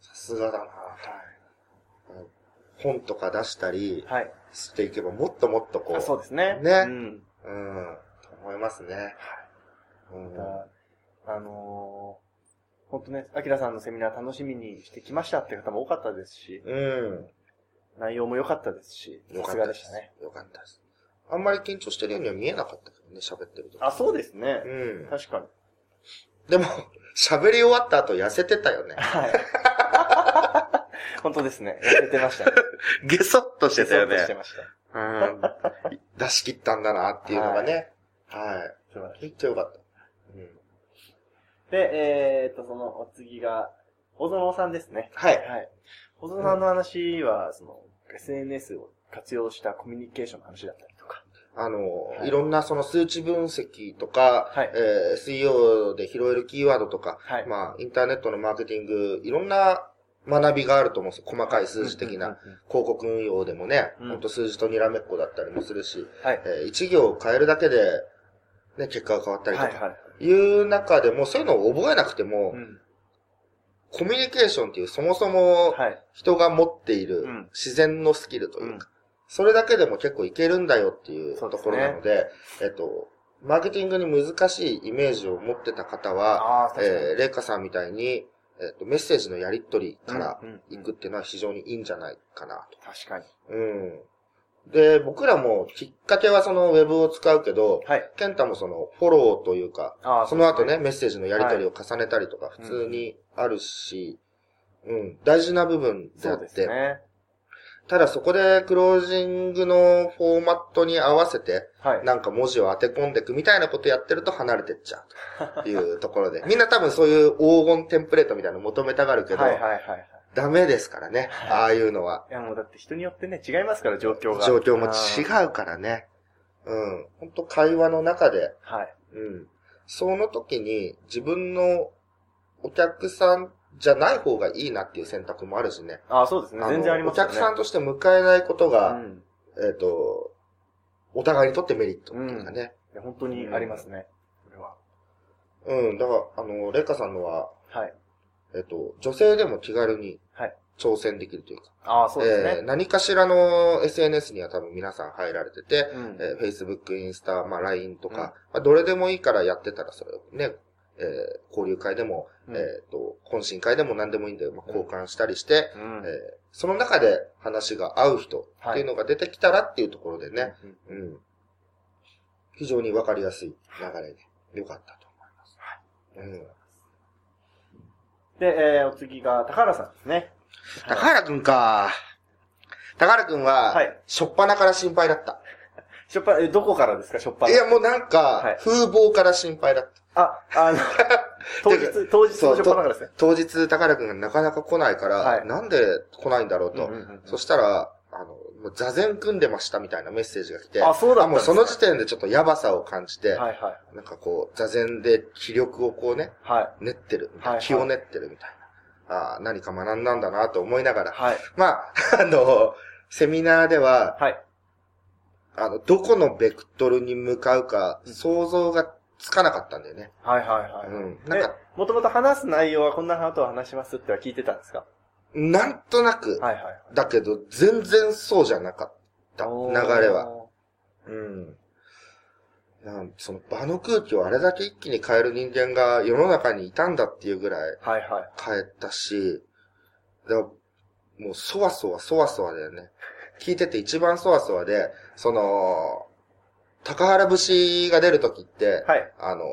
[0.00, 1.04] さすがだなは
[2.78, 4.02] 本とか出したりい。
[4.02, 4.32] はい。
[4.52, 6.58] していけばもっともっとこう、あそうですね。
[6.62, 7.22] ねうん。
[7.44, 7.52] う
[7.90, 8.94] ん、と思いますね。
[8.94, 9.14] はい。
[10.14, 10.66] うんまた
[11.26, 17.26] あのー、本当ね、アキラさんのセミナー楽しみにしてきましたって方も多かったですし、うん。
[17.98, 20.12] 内容も良かったですし、さすがでしたね。。
[20.22, 20.82] よかったです。
[21.30, 23.84] あんまり緊張してるようには見えなかったけどね、喋ってると。
[23.84, 24.62] あ、そうですね。
[24.64, 25.08] うん。
[25.08, 25.46] 確かに。
[26.48, 26.64] でも、
[27.16, 28.96] 喋り終わった後痩せてたよね。
[28.96, 29.32] はい。
[31.22, 31.80] 本当ですね。
[31.82, 32.52] 痩せてましたね。
[33.04, 34.18] ゲソッとしてたよね。
[34.18, 34.54] そうしてまし
[34.92, 34.98] た。
[34.98, 35.40] うん。
[36.18, 37.92] 出し切ったんだなっていうのがね。
[38.28, 38.76] はい。
[38.92, 39.80] 素晴らしいめっちゃよかった。
[40.34, 40.60] うん。
[41.70, 43.70] で、えー、っと、そのお次が、
[44.16, 45.10] 小園さんですね。
[45.14, 45.48] はい。
[45.48, 45.68] はい。
[46.20, 47.80] 小園さんの話は、その、
[48.14, 50.86] SNS を活用したコミュニケーションの話だった。
[51.56, 57.46] あの、はいい、ろんなその数値分析とか、はいえー SEO で拾えるキーワードとか、はい。
[57.46, 59.86] まあ、インターネットのマーケティング、いろんな
[60.28, 61.24] 学びがあると思うんですよ。
[61.26, 62.38] 細かい数字的な。
[62.68, 66.42] 広告運用でもね、うんほんと数字とにらめっこだったりもするし、はい。
[66.44, 67.76] えー一行を変えるだけで、
[68.78, 72.80] ね、結果が変わったりとか、はいう中でも、そういうのを覚えなくても、うん。
[73.90, 76.02] コミュニケーションっていうそもそもはい。
[76.12, 78.88] 人が持っているうん自然のスキルといううんか、
[79.28, 82.26] それだけでも結構いけるんだよっていうところなので、
[82.62, 83.08] えっと、
[83.42, 86.72] マーケティングに難しいイメージを持ってた方は。
[86.78, 88.26] えー、レイカさんみたいに、
[88.60, 92.78] えっと、メッセージのやり取りから行くっていうのは非常にいいんじゃないかなと。
[92.80, 93.24] 確かに。
[93.50, 94.00] うん。
[94.72, 98.10] で、僕らもきっかけはそのウェブを使うけど、はい。
[98.16, 104.18] ケンタもそのフォローというか、ああ、その後ね、メッセージのやり取りを重ねたりとか普通にあるし、
[104.86, 107.00] うん、大事な部分であそうですって、ね。
[107.86, 112.04] ただそこでクロージングのフォーマットに合わせて、はい。
[112.04, 114.98] なんか文字を当て込んでいくみたいなことやってると離れてっちゃ
[115.60, 116.42] うと いうところで。
[116.46, 120.08] みんな多分そういう黄金テンプレートみたいなの求めたがるけど、はいはいはいはい。
[120.34, 121.28] ダメですからね。
[121.30, 122.26] はいああいうのは。
[122.30, 124.44] いやもうだって人によってね、違いますから、状況が。
[124.44, 126.08] 状況も違うからね。
[126.64, 127.06] うん。
[127.20, 128.94] 本当会話の中で、はい。
[129.12, 129.48] うん。
[129.86, 131.90] その時に自分の
[132.62, 136.00] お客さんじゃない方がいいなっていう選択もあるしね。
[136.08, 136.64] ああ、そうですね。
[136.68, 137.30] 全然ありますよね。
[137.30, 139.22] お客さんとして迎えないことが、うん。
[139.56, 140.32] えっ、と、
[141.14, 142.72] お互いにとってメリットっていうかね。
[142.92, 144.06] いや本当にありますね。
[144.44, 144.74] これは。
[145.66, 147.94] うん、だから、あの、レイカさんのは、はい。
[148.54, 152.54] えっと、女性でも気軽にはい挑戦できるというか、ああ、そうですね。
[152.58, 160.56] えー何かしらの SNS には多分皆さん入られてて、うんえー Facebook、インスタ、まあ LINE とか、まあ、どれでもいいからやってたらそれをね、
[160.98, 170.54] えー交流会でも、うんえっ、と、懇親会でも何でもいいんで、まあ、交換したりして、うんえーその中で話が合う人っていうのが出てきたらっていうところでね、
[170.88, 171.16] うんうん。
[172.56, 173.54] 非常にわかりやすい流
[174.00, 174.14] れ
[174.52, 175.58] で、よかったと思います。
[176.16, 176.46] うん。
[178.38, 180.30] で、えー、お次が高原さんですね。
[180.86, 181.90] 高原くんか。
[182.98, 185.40] 高原くんは、はいしょっぱなから心配だった。
[186.06, 187.52] しょっぱ、え、どこからですかしょっぱな。
[187.52, 190.03] いや、もうなんか、はい風貌から心配だった。
[190.14, 190.78] あ、あの、
[191.62, 193.10] 当日、当日のしょっぱなからですね。
[193.16, 196.86] 当日、高原くんがなかなか来ないから、はいなんで来ないんだろうと。
[196.86, 203.96] うんうんうんそしたら、あの、もう座禅組んでましたみたいなメッセージが来て、あそうだったんもうその時点でちょっとやばさを感じて、はいはい。
[203.96, 206.84] なんかこう、座禅で気力をこうね、はい。
[206.84, 208.50] 練ってるみたいな、はいはい気を練ってるみたい
[209.08, 209.16] な。
[209.16, 211.12] ああ、何か学んだんだなと思いながら。
[211.12, 211.36] はい。
[211.56, 212.74] まあ、 あの、
[213.10, 214.40] セミナーでは、はい。
[215.56, 218.92] あの、どこのベクトルに向かうか、想像が
[219.24, 220.12] つかなかったんだよね。
[220.22, 220.88] はいはいはい。
[220.88, 221.18] うん。
[221.26, 224.84] なんか、え、もともと話す内容はこんなことを話しますっては聞いてたんですか？
[225.32, 226.80] なんとなく、はいはい。
[226.94, 228.92] だけど、全然そうじゃなかっ
[229.36, 229.46] た。
[229.46, 229.50] 流
[230.00, 230.28] れは。
[230.28, 230.50] お
[231.06, 231.56] うん。
[232.84, 237.90] なんその場の空気をあれだけ一気に変える人間が世の中にいたんだっていうぐらいー。
[237.90, 238.30] はいはい。
[238.38, 239.42] 変えたし、
[240.28, 242.90] だもうそわそわそわそわだよね。
[243.40, 246.06] 聞いてて一番そわそわで、その、
[246.84, 249.12] 高原節が出るときって、はい。
[249.18, 249.44] あの、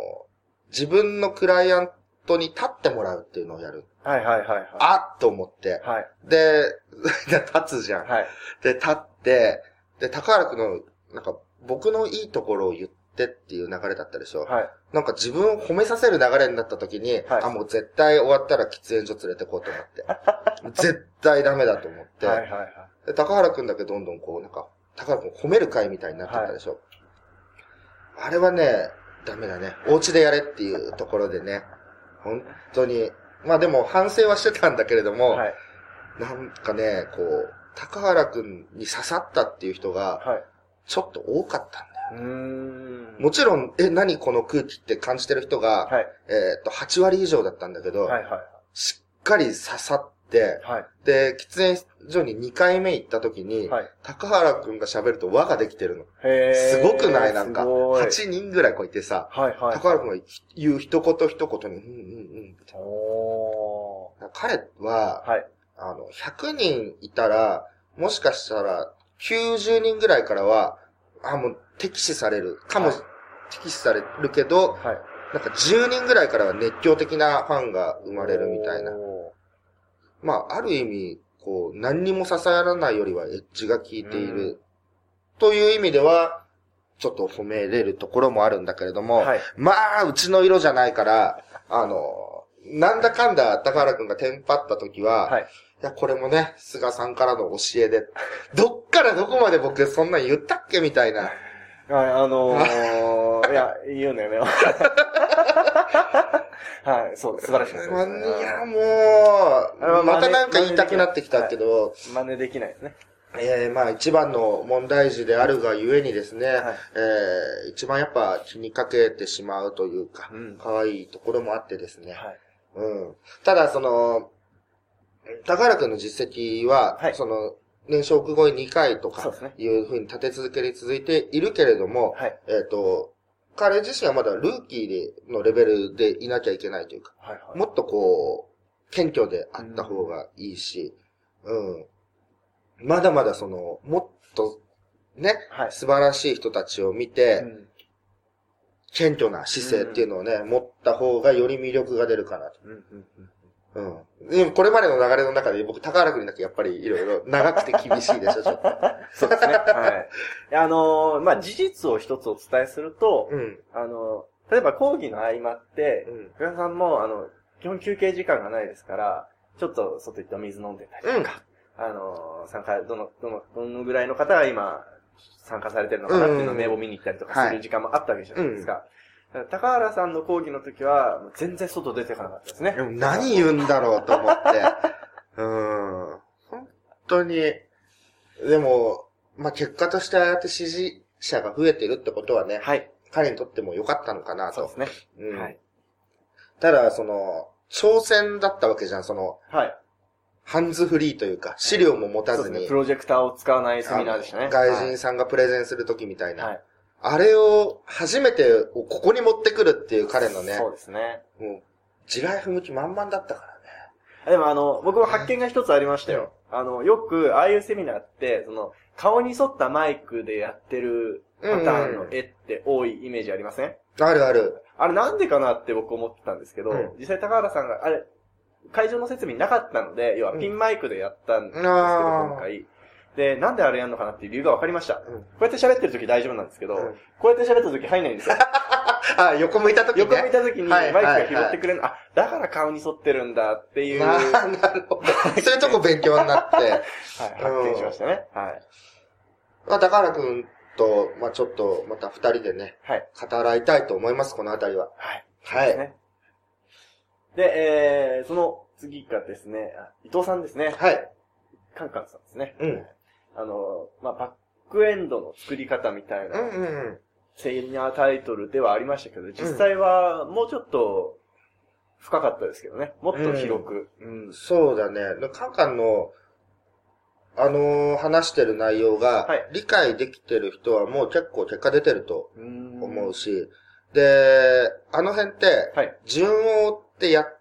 [0.70, 1.90] 自分のクライアン
[2.26, 3.86] トに立ってもらうっていうのをやる。
[4.04, 4.68] はいはいはいはい。
[4.80, 5.82] あっと思って。
[5.84, 6.10] はい。
[6.26, 6.64] で、
[7.54, 8.06] 立つじゃん。
[8.06, 8.28] はい。
[8.64, 9.64] で、立って、
[10.00, 10.82] で、高原くんの、
[11.14, 14.42] なんか、僕のいいところを言ってっていう流れだったでしょ。
[14.42, 14.70] はい。
[14.94, 20.06] なんか自分を褒めさせる流れになった時に、はいあ、もう絶対終わったら喫煙所連れてこうと思って。
[20.82, 22.26] 絶対ダメだと思って。
[22.26, 23.08] はいはいはい。
[23.08, 26.80] で高原くんだけどんどんこう、なんか、高原くん褒める会みたいになってたでしょ。
[28.18, 28.90] あれはね、
[29.26, 29.76] ダメだね。
[29.88, 31.64] お家でやれっていうところでね、
[32.24, 32.44] 本
[32.74, 33.12] 当に、
[33.46, 35.54] まあでも反省はしてたんだけれども、はい。
[36.20, 40.44] なんかね、こう、高原くんに刺さったっていう人が、はい。
[40.86, 42.30] ちょっと多かったんだよ。
[42.30, 43.22] うーん。
[43.22, 46.08] もちろん、え、何この空気って感じてる人が、はい。
[46.28, 48.42] えっと、8割以上だったんだけど、はいはい。
[48.74, 50.86] しっかり刺さって、はい。
[51.06, 51.58] で、喫
[52.04, 53.90] 煙所に2回目行った時に、はい。
[54.04, 56.06] 高原くんが喋ると輪ができてるの。
[56.54, 57.34] すごくない？
[57.34, 59.74] なんか、すごい8人ぐらいこういてさ、はいはい。
[59.76, 60.16] 高原くんが
[60.56, 62.00] 言う一言一言に、うんうんう
[62.44, 64.30] んみたいおな。
[64.34, 65.30] 彼は、ー。
[65.30, 65.48] はい。
[65.78, 67.66] あの、100人いたら、
[67.98, 70.78] もしかしたら、90人ぐらいからは、
[71.24, 72.60] あ、もう、敵視される。
[72.68, 72.96] かも、はい
[73.54, 74.98] 敵視されるけど、はい。
[75.34, 78.92] なんか10人ぐらいからは熱狂的なファンが生まれるみたいな。
[80.24, 84.62] おまあ、ある意味、こう、何にも支えらないよりはエッジが効いている。
[85.40, 86.44] という意味では、
[87.00, 89.40] ちょっと褒めれるところもあるんだけれどーも、はい。
[89.58, 95.48] まあ、うちの色じゃないから、あの、なんだかんだ高原くんがテンパった時は、はい。
[95.82, 98.06] いや、これもね、菅さんからの教えで、
[98.54, 101.32] どっからどこまで僕そんなん言ったっけみたいな。
[101.90, 104.46] はい、あのー、 いや、言うのよう。
[106.84, 112.96] はい、そう、素晴らしいです、まあいや、あもう、またなんか言いたくなってきたけど、真似できないですね。
[113.40, 116.58] えーまあ一番の問題児であるがゆえにですね、はい
[116.96, 122.12] えー一番やっぱ気にかけてしまうというか、うん可愛いところもあってですね。
[122.12, 122.40] はい。
[122.76, 123.16] うん。
[123.44, 124.32] ただ、その、
[125.46, 127.56] 高原くんの実績は、はいその、
[127.88, 132.40] 年少億超え2回とかいうふうに立て続けに続いているけれども、はい。
[132.48, 133.14] えっ、と、
[133.62, 137.36] 彼自身はまだルーキーでのレベルでいなきゃいけないというか、はい。
[137.36, 137.60] はい。
[137.60, 140.96] もっとこう、謙虚であった方がいいし、
[141.44, 141.86] うん。
[142.84, 144.60] まだまだその、もっと、
[145.16, 145.72] ね、はい。
[145.72, 147.68] 素晴らしい人たちを見て、うん
[148.94, 152.60] 謙虚な姿勢っていうのをね、持った方がより魅力が出るかなと。
[152.66, 153.31] うんうんうん
[153.76, 154.30] うん。
[154.30, 158.70] でもこれまでの流れの中で僕、高原君だけやっぱりいろいろ長くて厳しいでしょ、ちょっと。
[159.14, 159.54] そうですね。
[159.54, 160.08] は
[160.52, 160.56] い。
[160.56, 163.60] あのー、まあ、事実を一つお伝えすると、うん。
[163.74, 166.32] あのー、例えば講義の合間ってう、ん。
[166.36, 167.30] 福田さんも、あの、
[167.62, 171.44] 基本休憩時間がないですから、ちょっと外行ってお水飲んでたりとか、
[171.78, 174.86] あのー、参加、どの、どの、どのぐらいの方が今、
[175.44, 178.74] 参加されてるのかなっていうのを名簿見に行ったりとかする時間もあったわけじゃないですか。
[178.74, 178.92] だから
[179.50, 182.72] 高原さんの講義の時は、全然外出てこなかったですね。
[182.72, 184.62] でも何言うんだろうと思って。
[185.38, 186.20] うん。
[186.50, 186.68] 本
[187.08, 187.54] 当に、
[188.46, 192.92] でも、まあ、結果としてああやって支持者が増えてるってことはね、はい。
[193.12, 194.56] 彼にとっても良かったのかなと。
[194.56, 194.88] そうですね。
[195.20, 195.58] うんはい。
[196.60, 199.78] ただ、その、挑戦だったわけじゃん、その、はい。
[200.44, 202.68] ハンズフリーというか、資料も持たずにそうですね。
[202.68, 204.50] プ、ロジェクターを使わないセミナーでしたね。
[204.52, 206.64] 外人さんがプレゼンするときみたいな、はい。
[207.02, 211.22] あれを初めてここに持ってくるっていう彼のね、そうですね。
[211.40, 211.62] もう、
[212.08, 214.32] 地雷踏む気満々だったからね。
[214.32, 216.32] でもあの、僕も発見が一つありましたよ。
[216.52, 223.76] あの、よく、ああいうセミナーって、その、顔に沿ったマイクでやってるパターンの絵って多いイメージありません？
[224.00, 224.62] あるある。
[224.78, 228.04] あれなんでかなって僕思ってたんですけど、うん実際高原さんが、あれ、
[228.72, 232.66] 会場の設備なかったので、要はピンマイクでやったんですけど、あー今回。
[233.16, 234.96] で、なんであれやるのかなっていう理由が分かりました。
[234.96, 238.36] うんこうやって喋ってる時大丈夫なんですけど、うんこうやって喋った時入んないんですよ。
[239.18, 240.04] あ、横向いたときね。
[240.04, 245.04] 横向いた時にマはいイクが拾ってくれる、あ、だから顔に沿ってるんだっていう、なるほど。
[245.42, 248.26] そういうとこ勉強になって、発見しましたね。
[248.34, 248.62] はい。
[249.68, 250.48] まあ、高原くん
[250.78, 253.08] と、まあちょっと、また二人でね、はい。
[253.30, 254.90] 語らいたいと思います、このあたりは。
[254.96, 255.26] はい。
[255.44, 255.96] はいね。
[257.36, 260.74] で、えー、その次がですね、あ伊藤さんですね。
[260.78, 261.10] はい。
[261.76, 262.56] カンカンさんですね。
[262.60, 262.86] うん。
[263.36, 266.98] あの、まあ、バックエンドの作り方みたいな、うんうんうん。
[267.36, 271.18] セミナータイトルではありましたけど、実際はもうちょっと
[272.00, 272.94] 深かったですけどね。
[273.02, 273.90] もっと広く。
[274.02, 274.34] うん。
[274.34, 275.02] そうだね。
[275.34, 276.12] カンカンの、
[277.38, 283.50] あのー話してる内容がはい、理解できてる人はもう結構結果出てるとうん思うし、
[283.94, 285.98] で、あの辺って、はい。
[286.06, 286.30] 順
[286.66, 287.41] を追ってやって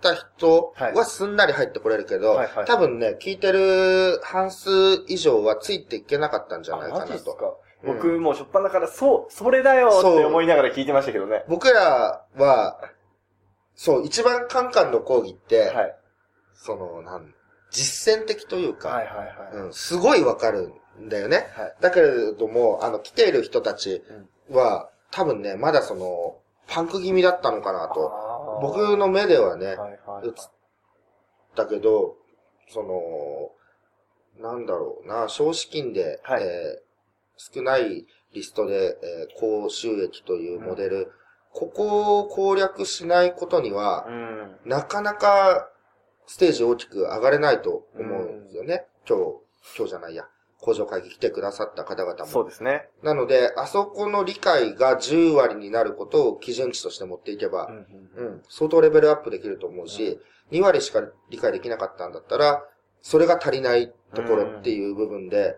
[0.00, 4.70] た人はすんなり入ってこれるけど、はいはい多分ね、聞いてる半数
[5.08, 7.12] 以上はついていけなかったんじゃないあかなと。
[7.12, 11.44] うん僕もうしょっぱなから、そう、それだよって思いながら聞いてましたけどね。
[11.48, 12.78] 僕らは、
[13.74, 15.96] そう、一番カンカンの講義って、はい。
[16.54, 17.34] その、なん、
[17.70, 19.22] 実践的というか、はいはいは
[19.62, 19.66] い。
[19.66, 21.46] うん、すごいわかるんだよね。
[21.56, 21.76] はい。
[21.80, 24.02] だけれども、あの、来ている人たち
[24.50, 26.36] は、多分ね、まだその、
[26.68, 28.12] パンク気味だったのかなと。
[28.60, 29.76] 僕の目ではね、
[30.24, 30.32] 映っ
[31.54, 32.16] たけど、
[32.68, 33.50] その、
[34.38, 36.90] なんだろうな、少資金で、はいえー
[37.42, 41.10] 少ないリストで、えー高収益というモデル、
[41.52, 44.56] ここを攻略しないことには、うん。
[44.66, 45.70] なかなか
[46.26, 48.86] ステージ大きく上がれないと思うんですよね。
[49.08, 49.22] 今日、
[49.76, 50.28] 今日じゃないや。
[50.60, 52.26] 工場会議来てくださった方々も。
[52.26, 52.88] そうですね。
[53.02, 57.68] なので、あそこの理解が10割になることを基準値として持っていけば、
[58.16, 60.20] うんうん、相当レベルアップできると思うし、
[60.52, 62.62] 2割しか理解できなかったんだったら、
[63.02, 65.56] それが足りないところっていう部分で、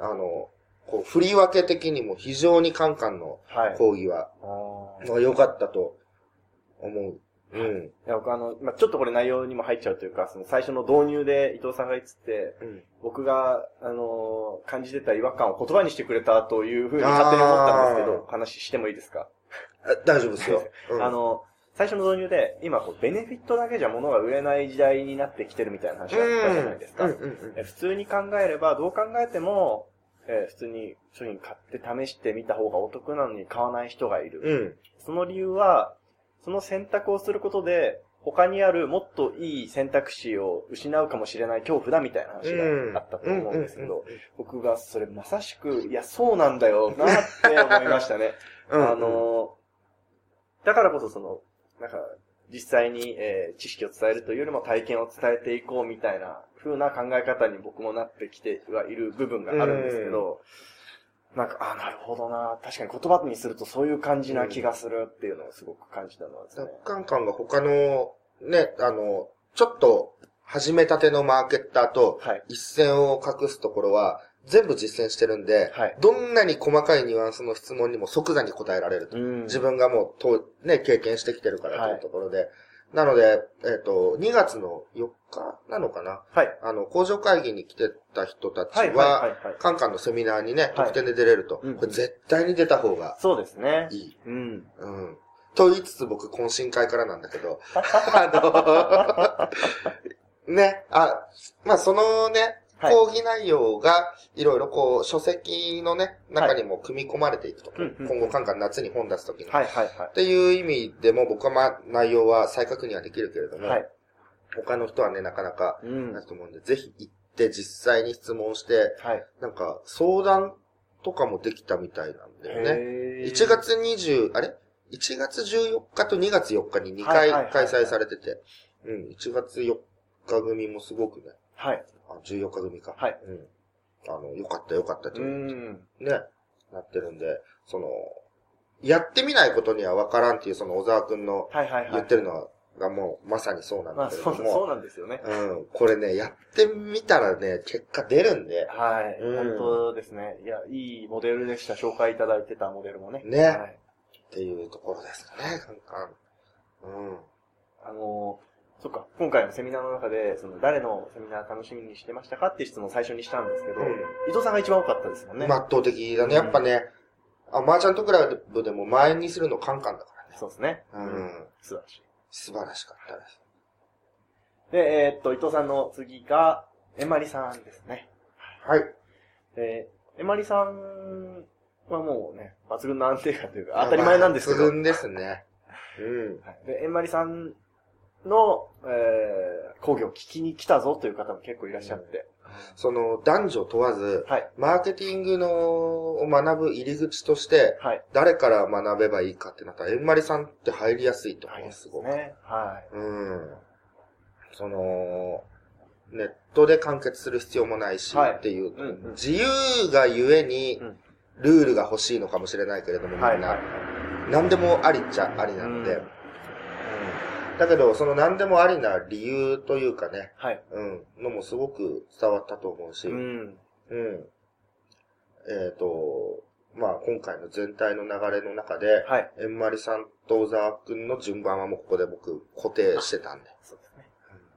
[0.00, 0.50] あの、
[0.86, 3.76] こう、振り分け的にも非常にカンカンのはい。
[3.76, 5.96] 講義は、あーまあ良かったと
[6.80, 7.20] 思う。
[7.52, 7.86] うん。
[7.86, 12.82] いや、僕あの、まあ、ちょっとこれ内容にも入っちゃうというか、その最初の導入で伊藤さんが言ってて、うん。
[13.02, 19.28] 僕が、あのー感じてた違和感を言葉にしてくれたというふうに勝手に思ったんですけど、話してもいいですか、
[19.84, 20.62] あ大丈夫ですよ。
[20.90, 21.44] うん、あの、
[21.74, 27.08] 最初の導入で、今こう、ベネフィットだけじゃ物が売れない時代になってきてるみたいな話があったじゃないですか。
[27.08, 29.88] 普通に考えれば、どう考えても、
[30.26, 34.40] えー普通に商品買って試してみた方がお得なのに買わない人がいる。
[34.44, 34.78] うん。
[34.98, 35.94] その理由は、
[36.44, 42.54] その選択をすることで、他にあるもっといい選択肢を失うかもしれない恐怖だみたいな話
[42.92, 44.04] があったと思うんですけど、
[44.36, 47.08] 僕がそれまさしく、いや、そうなんだよなっ
[47.42, 48.34] て思いましたね。
[48.68, 49.56] あの、
[50.64, 51.40] だからこそその、
[51.80, 51.98] なんか、
[52.52, 60.40] 実際に、えー知識を伝えるというよりも体験を伝えていこうみたいな風な考え方に僕もなってきてはいる部分があるんですけど、
[61.36, 62.58] なんか、あ、なるほどな。
[62.62, 66.66] 確かに言葉にするとそういう感じな気がするっていうのをすごく感じたのはですね。
[66.84, 68.12] カンカンが他の、
[68.42, 72.42] ね、あの、ちょっと始めたてのマーケッターとはい。
[72.48, 75.96] 一線を画すところは全部実践してるんで、はい。
[76.00, 79.16] どんなに細かいニュアンスの質問にも即座に答えられると。
[79.16, 82.48] うん自分がもうと、ね、経験してきてるからとはいいうところで。
[82.92, 86.22] なので、えっ、と、2月の4日なのかな？
[86.32, 86.58] はい。
[86.62, 88.88] あの、工場会議に来てた人たちはい。
[88.88, 88.96] はい。
[88.96, 89.56] はいは、はい。
[89.58, 91.60] カンカンのセミナーにね、はい特典で出れると。
[91.62, 93.96] うんこれ絶対に出た方がそうですねい。
[93.96, 94.16] い。
[94.26, 94.66] うん。
[94.78, 95.18] うん。
[95.54, 99.50] と言いつつ僕懇親会からなんだけど、 あ
[100.46, 101.26] の、 ね、あ、
[101.64, 107.72] まあそのね、はい講義内容がいろいろこう書籍のね、中にも組み込まれていくと。
[107.76, 109.50] うんうん今後カンカン夏に本出すときに。
[109.50, 109.66] はい。
[109.66, 109.86] はい。
[109.86, 113.60] はっていう意味でも僕はまあ内容は再確認はできるけれどい。
[113.60, 113.88] も、はい。
[114.56, 116.12] 他の人はね、なかなかうん。
[116.12, 119.26] なると思うんで、ぜひ行って実際に質問して、はい。
[119.40, 120.54] なんか相談
[121.02, 122.70] とかもできたみたいなんだよね。
[122.70, 124.54] へー1月20、あれ
[124.92, 128.40] ?1 月14日と2月4日に2回はいはいはいはい開催されてて、
[128.86, 129.76] うん、1月4
[130.26, 131.84] 日組もすごくね、はい。
[132.08, 132.94] あ、14日組か。
[132.96, 133.18] はい。
[133.26, 133.46] うん。
[134.08, 135.72] あの、よかったよかったとういう、ん。
[136.00, 136.22] ね、
[136.72, 137.88] なってるんで、その、
[138.82, 141.92] やってみないことにはわからんっていうその小沢くんのはいはいはい。
[141.92, 142.48] 言ってるのは
[142.78, 145.20] がもうまさにそうなんまあ、そう、だけれども、そうなんですよね。
[145.22, 149.20] うん、これね、やってみたらね、結果出るんで、はい。
[149.20, 150.38] うん本当ですね。
[150.42, 151.74] いや、いいモデルでした。
[151.74, 153.22] 紹介いただいてたモデルもね。
[153.24, 153.78] ねはい。
[154.28, 156.10] っていうところですね、カンカン。
[156.84, 157.18] うん。
[157.84, 158.49] あのー、
[158.82, 163.86] そっか、今回のセミナーの中で、その、誰のセミナー楽しみにしてましたかっていう質問を最初にしたんですけど、うん
[164.28, 165.46] 伊藤さんが一番多かったですもんね。
[165.46, 166.34] まあ圧倒的だね。
[166.34, 166.84] やっぱね、
[167.52, 170.36] あ、マーチャントクラブでも前にするのカンカンだからね。
[170.38, 170.82] そうですね。
[170.94, 171.30] うん。
[171.60, 172.02] 素晴らしい。
[172.30, 173.40] 素晴らしかったです。
[174.72, 176.64] で、えーっと、伊藤さんの次が、
[176.96, 178.08] えまりさんですね。
[178.62, 178.94] はい。
[179.56, 181.44] で、えまりさん
[181.88, 185.44] はもうね、抜群の安定感というか、当たり前なんですけど、抜群ですね。
[185.98, 186.40] うん。
[186.46, 187.52] はいで、えんまりさん
[188.24, 192.26] の、えー、講義を聞きに来たぞという方も結構いらっしゃって。
[192.76, 194.50] その男女問わず、はい。
[194.58, 198.02] マーケティングのを学ぶ入り口として、はい。
[198.12, 202.08] 誰から学べばいいかってなったら、えんまりさんって入りやすいと思う、すすごく。
[202.08, 202.34] ね。
[202.42, 203.50] はうん。
[204.52, 205.44] その、
[206.12, 210.98] ネットで完結する必要もないし、はいっていう、うんうん自由がゆえにうん、
[211.38, 213.10] ルールが欲しいのかもしれないけれども、い。
[213.12, 213.40] みんな、はい。
[213.40, 213.58] はい。
[214.30, 216.19] 何でもありっちゃありなので、うん
[217.60, 220.62] だけど、その何でもありな理由というかね、はい。
[220.72, 223.48] うん、のもすごく伝わったと思うし、ううん。
[223.48, 223.54] ん。
[225.46, 226.42] えっ、と、
[226.74, 229.30] まあ、今回の全体の流れの中で、はい。
[229.38, 233.50] えんまりさんと小沢くんの順番はもうここで僕固定してたんで。
[233.62, 234.06] そうですね。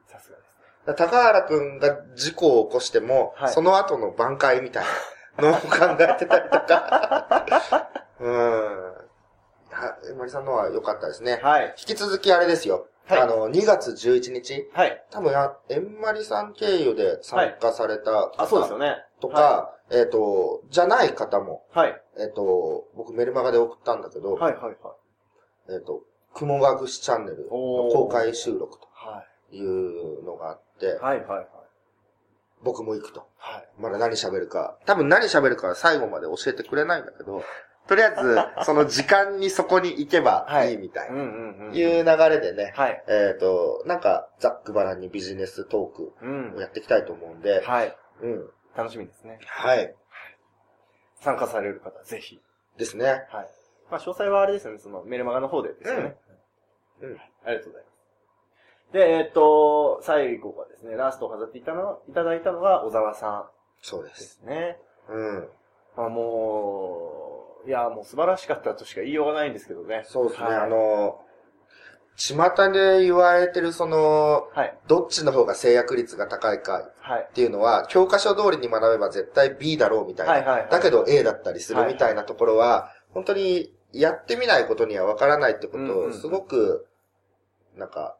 [0.08, 0.44] さすがで
[0.96, 0.96] す。
[0.96, 4.86] 高原くんが事故を起こしても、はいその後の挽回みたい
[5.38, 7.46] なのを考えてたりとか。
[8.22, 8.94] うん。
[9.72, 11.42] はえんまりさんのは良かったですね。
[11.44, 11.76] はい。
[11.78, 12.88] 引き続きあれですよ。
[13.06, 15.04] はいあの、2月11日、はい。
[15.12, 18.96] 多分や、えんまりさん経由で参加されたあ、そうです方よね。
[19.20, 22.02] とか、えっ、と、じゃない方も、はい。
[22.18, 24.76] えっ、と、僕メルマガで送ったんだけど、はい、はい、はい。
[25.70, 26.02] えっ、と、
[26.34, 31.48] 雲隠しチャンネルの公開収録とはいうのがあってい。、はい、はい、はい。
[32.64, 33.28] 僕も行くと。
[33.38, 33.70] はい。
[33.78, 34.78] まだ何喋るか。
[34.86, 37.44] 多分何喋るかは最後まで教えてくれないんだけど、
[37.88, 41.76] とりあえず、 その時間にそこに行けばいいみたいうん、な。
[41.76, 43.04] いう流れでね、はい。
[43.08, 46.62] えっ、と、なんか、ざっくばらんにビジネストークうんを。
[46.62, 47.96] やっていきたいと思うんで、はい。
[48.22, 48.50] うん。
[48.76, 49.40] 楽しみですね。
[49.46, 49.96] はい。
[51.16, 52.42] 参加される方、ぜひ。
[52.78, 53.06] ですね。
[53.30, 53.50] はい。
[53.90, 56.18] まあ、詳細はあれですよね、そのメルマガの方でですよね。
[57.02, 58.94] うんうんありがとうございます。
[58.94, 63.50] で、えーっと、最後がですね、ラストを飾っていたのいただいたのが小沢さんで
[63.82, 64.36] そうです。
[64.38, 64.80] すね。
[65.10, 65.50] うん。
[65.98, 70.04] まあ、もう、いや、もう素晴らしかったとしか言いようがないんですけどね。
[70.06, 70.48] そうですね。
[70.48, 71.20] はいあの、
[72.16, 72.36] 巷
[72.72, 74.78] で言われてるその、はい。
[74.88, 77.28] どっちの方が制約率が高いかはい。
[77.28, 80.34] っていうのは、教科書通りに学べば絶対 B だろうみたいな。
[80.34, 86.88] はいはいはいだけど A だったりするみたいなところは、本当にやってみないことにはわからないってことを、すごく、
[87.76, 88.18] なんか、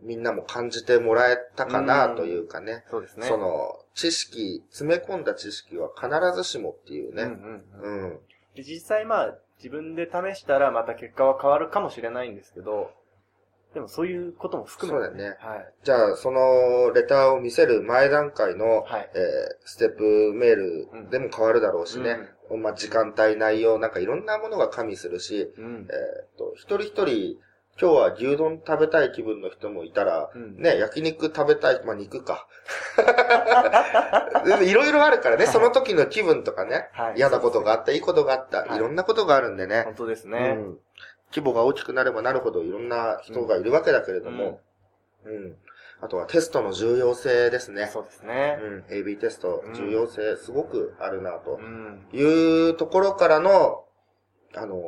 [0.00, 2.84] みんなも感じてもらえたかなというかね。
[2.90, 3.26] そうですね。
[3.26, 7.24] その、知識、詰め込んだ知識は必ずしもっていううんうね。
[7.24, 8.02] んうん。
[8.02, 8.20] うん。
[8.54, 12.92] で実際まあ、自分で試したらまた結果は変わるかもしれないんですけど、
[13.74, 15.72] でもそういうことも含めて、そうだよねはい。
[15.84, 19.10] じゃあ、その、レターを見せる前段階の、はい。
[19.14, 19.20] えー
[19.66, 22.16] ステップメールでも変わるだろうしね。
[22.62, 25.64] まあ、時間帯、内容、なんかいろんなものが加味するし、うん。
[25.64, 25.92] うんえ。
[26.22, 27.38] ーっと、一人一人、
[27.80, 32.48] 今日は牛丼食べたい気分の人もいたら、うんね、焼肉食べたい、まあ、肉か。
[34.64, 39.82] いろいろあるからね、その時の気分とかね、はい嫌なことがあった、いいことがあった、はいいろんなことがあるんでね。
[39.84, 40.54] 本当ですうね。
[40.54, 40.78] ん
[41.30, 44.60] 規模が大きくなればなるほどいろんな人がいるわけだけれども、
[45.24, 45.56] うん。
[46.00, 47.86] あとはテストの重要性ですね。
[47.92, 48.58] そうですね。
[48.60, 48.84] うん。
[48.88, 52.08] AB テスト、重要性すごくあるな、とうん。
[52.12, 53.84] いうところからの、
[54.54, 54.82] あの、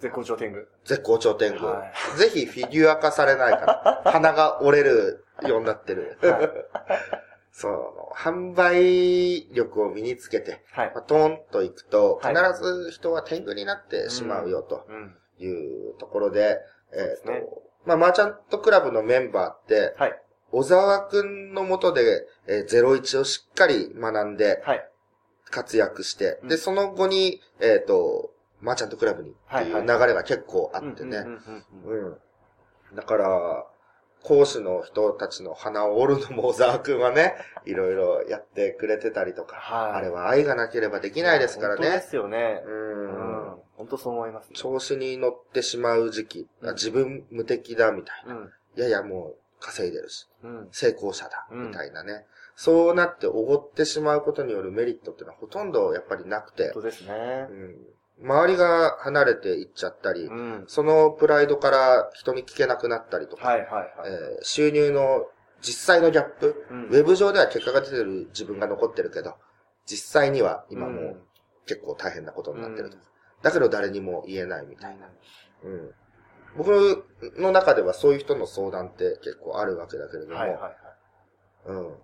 [0.00, 0.68] 絶好調天狗。
[0.84, 1.66] 絶好調天狗。
[1.66, 4.02] はぜひフィギュア化されないから。
[4.12, 6.18] 鼻が折れるようになってる。
[6.20, 6.50] はい
[7.58, 11.00] その、販売力を身につけて、はいま。
[11.00, 15.16] あ、トーンと行くと、はい必ず人は天狗になってしまうよ、とうん。
[15.38, 16.58] いうところで、
[16.92, 20.22] えっ、そうですねと、まあ、マーチャントクラブのメンバーって、はい。
[20.52, 24.90] 小沢くんのもとで、えー、01をしっかり学んで、はい。
[25.50, 31.24] 活躍して、うんで、その後に、えっ、と、マーチャントクラブにっていう流れが結構あってね。
[31.84, 32.16] うん。
[32.94, 33.66] だから、
[34.22, 39.92] 講師の人たちの鼻を折るのも小沢くんはね、 いろいろやってくれてたりとか、はい。
[39.92, 41.82] あれは愛がなければできないですからね。
[41.82, 42.62] 本当ですよね。
[42.66, 42.68] う。
[42.68, 43.62] うんん。
[43.76, 44.54] 本当そう思いますね。
[44.54, 48.34] 調子に乗ってしまう時期、うん自分無敵だみたいな。
[48.34, 48.52] うん。
[48.76, 50.68] いやいやもう稼いでるし、うん。
[50.72, 52.26] 成功者だ、うんみたいなね。
[52.56, 57.52] そうなっておごってしまうことによるメリットっていうのはほとんどやっぱりなくて本、当ですねう。
[57.52, 57.76] ん、
[58.22, 60.64] 周りが離れていっちゃったり、うん。
[60.68, 63.86] そのプライドから人に聞けなくなったりとか、はいはいはい。
[64.06, 65.26] えー収入の
[65.62, 69.34] 実際のギャップ、うんウェブ上では結果が出てる自分が残ってるけど、
[69.86, 71.16] 実際には今もう
[71.66, 73.02] 結構大変なことになってるとか。
[73.42, 75.08] だけど誰にも言えないみたいな。
[75.64, 75.90] うん。
[76.56, 77.04] 僕
[77.38, 80.74] の中ではそういう人の相談って結構あるわけだけれども、はいはいはい。
[81.66, 81.94] うん。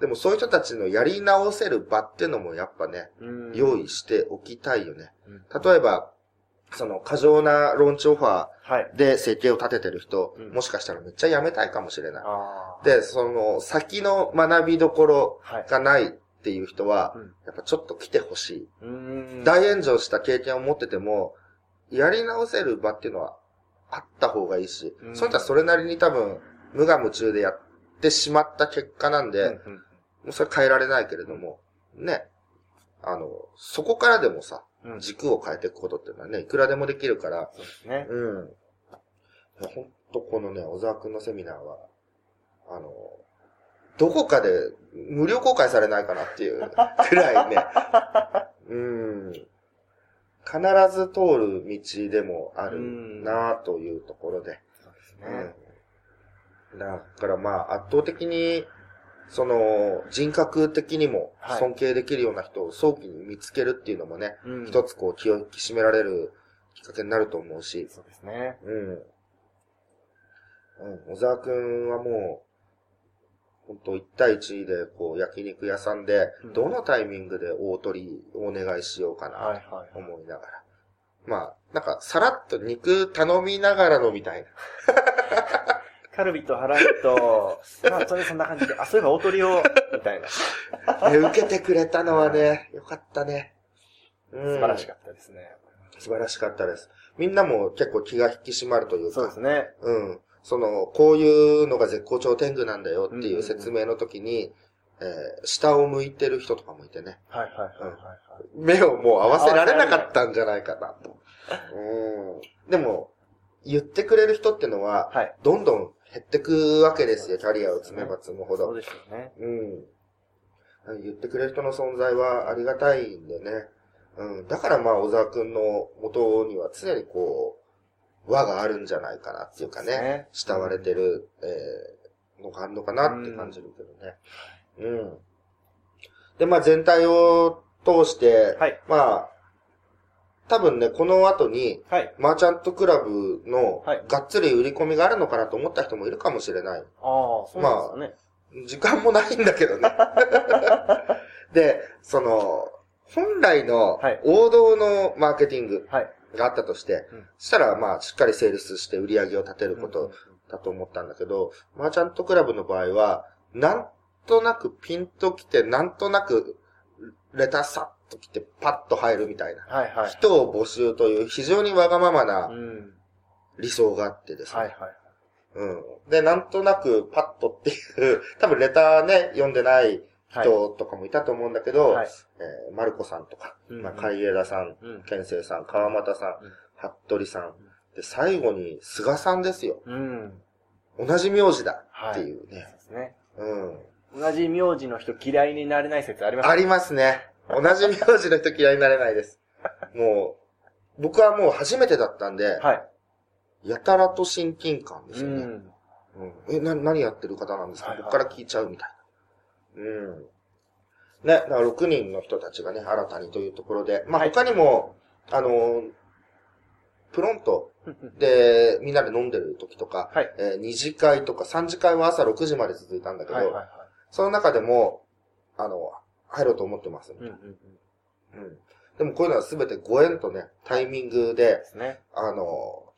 [0.00, 5.10] でもそういう人たちのやり直せる場ってのもやっぱね、うん用意しておきたいよね。
[5.26, 6.10] うん例えば、
[6.72, 8.96] その過剰なローンチオファはいー。
[8.96, 12.84] で生計を立ててる人、うんもしかしたらめっちゃ辞めたいかもしれない。
[12.84, 15.66] で、その先の学びどころはい。
[15.68, 16.10] がないっ
[16.42, 18.68] ていう人は、うんやっぱちょっと来てほしい。
[19.44, 21.34] 大炎上した経験を持ってても、
[21.90, 23.36] やり直せる場っていうのは
[23.90, 26.38] あった方がいいし、うんそういったらそれなりに多分、
[26.74, 27.60] 無我夢中でやっ
[28.02, 29.82] てしまった結果なんで、うんうん
[30.30, 31.60] それ変えられないけれども、
[31.94, 32.24] ね。
[33.02, 38.06] あの、そこからでもさ、うん軸を変えていくことっていうのはね、いくらでもできるから、そうですね。
[38.08, 38.50] うん。
[39.74, 41.78] ほんとこのね、小沢くんのセミナーは、
[42.70, 42.92] あの、
[43.98, 44.50] どこかで
[44.92, 46.70] 無料公開されないかなっていう
[47.08, 47.56] くらいね、
[48.70, 49.32] うん。
[49.32, 50.60] 必
[50.96, 52.78] ず通る道でもある
[53.22, 56.76] なというところで、そうですうね。
[56.76, 56.78] ん。
[56.78, 58.64] だからまあ、圧倒的に、
[59.28, 66.32] その、人格的にもはい尊敬できるような人を早期に見つけるっていうのもね、うん一つこう気を引き締められる
[66.74, 68.58] きっかけになると思うし、そうですね。
[68.64, 69.02] うん。
[70.80, 72.48] うん、小沢くんはもう、
[73.66, 79.32] 本当1対1で、こう、焼肉屋さんでうん、どのタイミングで大取りお願いしようかはい
[79.70, 79.98] な、はいと。
[79.98, 80.62] 思いながら。
[81.26, 84.48] まあ、なんか、さらっと肉頼みながらのみたいな。
[86.18, 89.62] カルビとハラミと、まあ、それそんな感じで、あ、そういえば大鳥を、
[89.92, 91.10] みたいな。
[91.10, 93.54] ね受けてくれたのはね、よかったね。
[94.32, 94.54] うん。
[94.56, 95.48] 素晴らしかったですね。
[96.00, 96.90] 素晴らしかったです。
[97.18, 99.14] みんなも結構気が引き締まるというか。
[99.14, 99.68] そうですね。
[99.80, 100.20] うん。
[100.42, 104.52] その、こういうのが絶好調天狗なんだよってうんうんうんいう説明の時に、
[105.00, 107.20] えー下を向いてる人とかもいてね。
[107.28, 108.20] はいはいはいはいはい。
[108.56, 111.16] 目をもう合わせられなかったんじゃないかなと。
[111.76, 112.70] うん。
[112.70, 113.12] でも、
[113.64, 115.34] 言ってくれる人ってのは、はい。
[115.44, 118.66] どんどん減ってくわけですよ、キャリアを積めば積むほど。
[118.66, 119.32] そうですよね。
[119.38, 119.46] う
[120.96, 121.02] ん。
[121.02, 123.50] 言ってくれる人の存在はありがたいんでね。
[124.16, 124.48] うん。
[124.48, 127.58] だからまあ、小沢くんの元には常にこ
[128.26, 130.00] う、輪があるんじゃないかなっていうかね。
[130.00, 134.16] ね慕われてる、えー、のがあるのかなって感じるけどね。
[134.78, 135.18] うん。
[136.38, 138.80] で、まあ全体を通して、はい。
[138.88, 139.30] まあ、
[140.48, 142.14] 多分ね、この後に、はい。
[142.18, 146.80] マーチャントクラブのはい、がっつり売り込みがあるのかなと思った人もいるかもしれない。
[146.80, 148.18] ああ、そうなんです
[148.52, 148.66] かね。
[148.66, 149.90] 時間もないんだけどね。
[151.52, 152.68] で、その、
[153.14, 156.12] 本来のはい王道のマーケティングはい。
[156.36, 160.12] があったとして、うんそしたらまあしっかりセールスして売り上げを立てること
[160.50, 163.24] だと思ったんだけど、マーチャントクラブの場合は、
[163.54, 163.88] なん
[164.26, 166.58] となくピンと来て、なんとなく
[167.32, 169.62] レタサッと来てパッと入るみたいな。
[169.64, 170.10] はいはい。
[170.10, 172.92] 人を募集という非常にわがままなうん。
[173.58, 174.60] 理想があってですね。
[174.60, 174.94] はいはい。
[175.54, 175.82] うん。
[176.10, 180.46] で、なんとなくパッとっていう、 多分レターね、読んでないはい。
[180.46, 182.08] 人とかもいたと思うんだけど、はい。
[182.38, 185.02] えー、マルコさんとか、うんまあ、海江田さん、うん。
[185.04, 187.54] 健生さん、川又さん、うん服部さん、
[187.96, 189.82] で、最後に菅さんですよ。
[189.84, 190.40] うん。
[190.98, 192.20] 同じ名字だはい。
[192.20, 192.62] っていうね。
[192.62, 193.16] そうですね。
[193.36, 193.78] うん。
[194.16, 197.27] 同じ名字の人嫌いになれない説ありますねありますね。
[197.48, 199.40] 同じ名字の人嫌いになれないです。
[199.94, 200.36] も
[200.98, 202.88] う、僕はもう初めてだったんで、はい。
[203.64, 205.42] やたらと親近感ですよね。
[205.42, 205.50] うん。
[205.50, 208.88] うんえ、な、何やってる方なんですか、はいはいここから聞いちゃうみたい
[209.76, 209.82] な。
[209.82, 210.18] うん。
[211.24, 214.96] ね、だから6人の人たちがね、新たにというところで、まあはい他にも、
[215.30, 215.90] あのー
[217.10, 217.72] プロント
[218.18, 220.34] でみんなで飲んでる時とか、はい。
[220.38, 223.66] えー二次会とか三次会は朝6時まで続いたんだけど、はいはいはい。
[224.10, 225.02] その中でも、
[225.56, 225.92] あの、
[226.28, 227.58] 入ろうと思ってます、うんうん
[228.36, 228.44] うん。
[228.44, 228.58] うん。
[228.98, 232.00] でもこういうのはすべてご縁とね、タイミングでで、すね。
[232.14, 232.92] あの、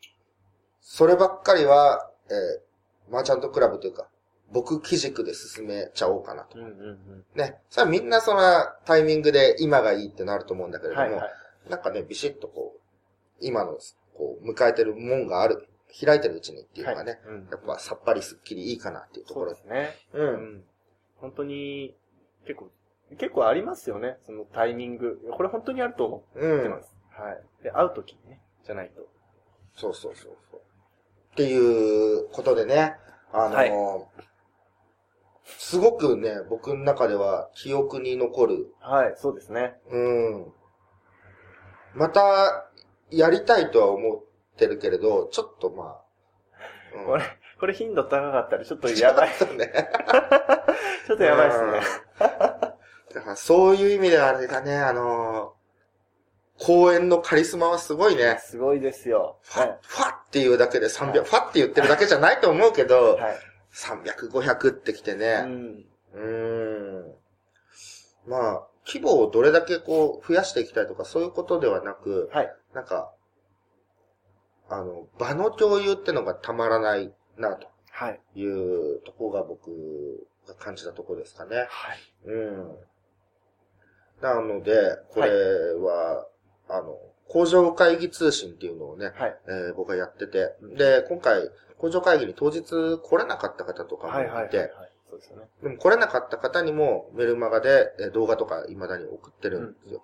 [0.81, 2.70] そればっかりは、えー
[3.11, 4.09] マーチャントクラブというか、
[4.53, 6.59] 僕基軸で進めちゃおうかなと。
[6.59, 7.24] うんうんうん。
[7.35, 7.61] ね。
[7.68, 8.41] それはみんなその
[8.85, 11.70] タイミングで今がいいってなると思うんだけれども、はいはい。
[11.70, 12.81] なんかね、ビシッとこう、
[13.41, 13.78] 今の、
[14.14, 15.66] こう、迎えてる門がある、
[16.05, 19.97] 開いてるうちにっていうのがね、はいうんやっぱさっぱりすっきりいいかなっていうところですね。
[20.12, 20.22] う。
[20.22, 20.64] うんん。
[21.16, 21.97] 本当に、
[22.47, 22.70] 結構、
[23.18, 24.18] 結構ありますよね。
[24.24, 25.20] そのタイミング。
[25.32, 26.82] これ本当にあると思うんってま。
[26.82, 26.94] す。
[27.11, 27.64] はい。
[27.64, 29.02] で、会うときにね、じゃないと。
[29.74, 30.61] そうそうそうそう。
[31.32, 32.96] っていうことでね、
[33.32, 33.70] あのーはい
[35.58, 39.74] すごくね、僕の中では記憶に残る、はい、そうですね。
[39.90, 40.52] うん。
[41.94, 42.70] また、
[43.11, 47.22] やりたいとは思ってるけれど、ちょっとまあ、うんこれ、
[47.58, 49.30] これ頻度高かったらちょっとやばい。
[49.36, 49.72] ちょっとね。
[51.06, 52.70] ちょっとやばいですね。
[53.14, 55.61] だからそういう意味ではあれだね、あのー
[56.62, 58.38] 公演のカリスマはすごいね。
[58.38, 59.38] すごいですよ。
[59.44, 63.18] ファッ、はファッっていうだけで300、はいファッって言ってるだけじゃないと思うけど、い。
[63.18, 63.36] はい。
[63.72, 65.40] 300、500ってきてうね。
[65.40, 65.84] ん。
[66.12, 67.14] うーん。
[68.26, 72.54] まあ、規模をどれだけこう増やしていきたいとかそういうことではなく、はい。
[72.74, 73.11] なんか、
[74.68, 78.20] あの、場の共有ってのがたまらないな、とはい。
[78.34, 79.70] いうとこが僕
[80.46, 81.56] が感じたとこですかね。
[81.56, 81.98] はい。
[82.26, 82.76] うん。
[84.21, 85.29] なので、これ
[85.75, 86.27] は、
[86.68, 86.99] あの、
[87.29, 89.37] 工場会議通信っていうのをね、はい。
[89.49, 92.62] えー僕がやってて、で、今回、工場会議に当日
[93.03, 94.27] 来れなかった方とかもはい。
[94.29, 94.47] はい。
[94.47, 94.71] いて、はい。
[95.09, 95.49] そうですよね。
[95.62, 100.03] でも来れなかった方にもメルマガでえー動画とか未だに送ってるんですよ。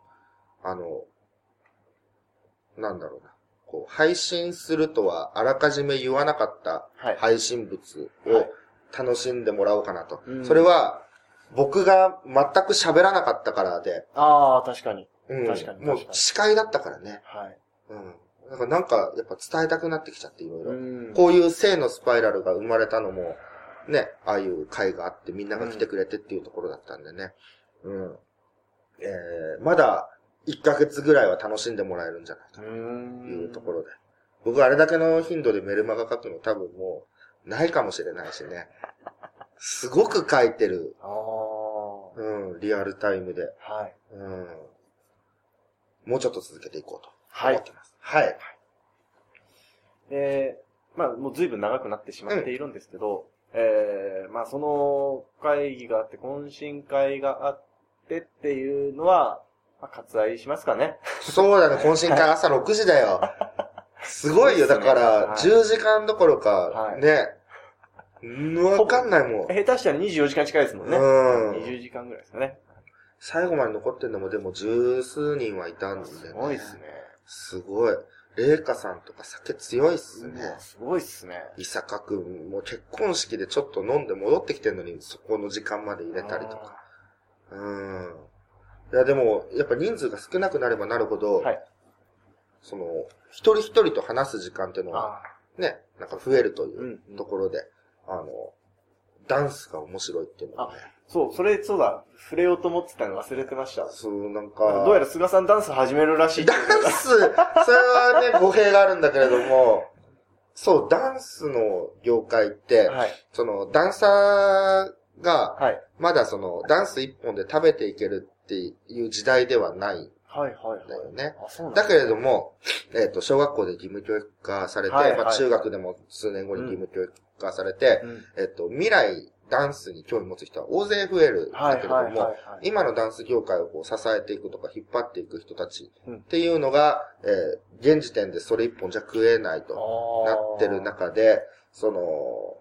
[0.63, 1.03] あの、
[2.77, 3.33] なんだろうな。
[3.67, 7.17] こう、配信するとはあらかじめ言わなかったはい。
[7.19, 8.51] 配信物をはい
[8.97, 10.23] 楽しんでもらおうかなと。
[10.27, 11.03] うんそれは、
[11.55, 12.35] 僕が全
[12.65, 15.09] く喋らなかったからで、ああ、確かに。
[15.29, 17.21] うん、確かにもう司会だったからね。
[17.25, 17.59] はい。
[17.91, 18.15] うん。
[18.51, 20.73] だからなんか、やっぱ伝えたくなってきちゃって、いろいろ。
[20.73, 23.37] んこういう性のスパイラルが生まれたのも、
[23.89, 27.33] ね、ああいう会があってみんなが来てくれてっていうところだったんでね。
[27.85, 28.19] うん。
[29.01, 30.11] えー、まだ
[30.47, 33.29] 1ヶ月ぐらいは楽しんでもらえるんじゃないかうとん。
[33.29, 33.89] いうところで。
[34.45, 37.05] 僕あれだけの頻度でメルマガ書くの多分も
[37.47, 38.69] うないかもしれないしね。
[39.59, 40.97] すごく書いてる。
[41.01, 42.21] ああ。
[42.21, 43.43] うん、リアルタイムで。
[43.59, 43.95] はい。
[44.13, 44.47] うん。
[46.07, 47.73] もうちょっと続けていこうとはい思って。
[47.73, 47.95] ます。
[48.01, 48.39] はい。
[50.09, 50.59] で、
[50.97, 57.65] まあ、もう随分長くなってしまっているんですけど、えー、まあ、その会議があって、懇親会があっ
[58.09, 59.43] てっていうのは、
[59.81, 60.97] まあ、割愛しますかね。
[61.21, 63.21] そうだね、懇親会朝6時だよ。
[64.03, 67.37] すごいよ、だから、はい10時間どころかは、いね。
[68.27, 69.47] んわかんないもん。
[69.49, 70.97] 下手したら24時間近いですもんね。
[70.97, 72.59] うん20時間ぐらいですかね。
[73.19, 76.17] 最後まで残ってんのもでも十数人はいたんで、ね。
[76.17, 76.81] すごいっすね。
[77.27, 77.97] すごい。
[78.37, 80.41] レイカさんとか酒強いっすね。
[80.59, 81.43] すごいっすね。
[81.57, 86.77] 伊坂くんも結婚式でちょっと飲んで戻ってきてんのに、そこの時間まで入れたりとか。
[87.51, 88.15] うん。
[88.93, 91.63] いや、でも、やっぱ人数が少なくなればなるほど、はい
[92.67, 92.85] その、
[93.31, 97.65] 一人一人と話す時間っていうのは、あね、なんか増えるというところで、
[98.09, 98.25] あの、
[99.29, 100.79] ダンスが面白いっていうのはね、
[101.09, 103.89] そう、それ、そうだ、触れようと思ってたの忘れてました。
[103.89, 109.85] そう、なんか、かどうやら菅さんダンス始めるらしいダンス、それはね、語弊があるんだけれども、
[110.55, 113.11] そう、ダンスの業界って、はい。
[113.33, 115.83] その、ダンサーが、はい。
[115.99, 120.89] まだその、ダンス一本で食べていけるっていう時代ではないんはい、はい、はい。
[120.89, 121.35] だよね。
[121.47, 122.55] あ、そうなんだだけれども、
[122.95, 132.35] えっ、と、小学校で義務教育化されて、まあ、はいはい中学でも数年後に義務教育化されて、うんえっ、と、未来ダンスに興味持つ人は大勢増えるんはい、だけれども。
[132.63, 142.57] 今のダンス業界をこう支えていくとか引っ張っていく人たちうんっていうのが、えー現時点でそれ一本じゃ食えないとなってる中で、その、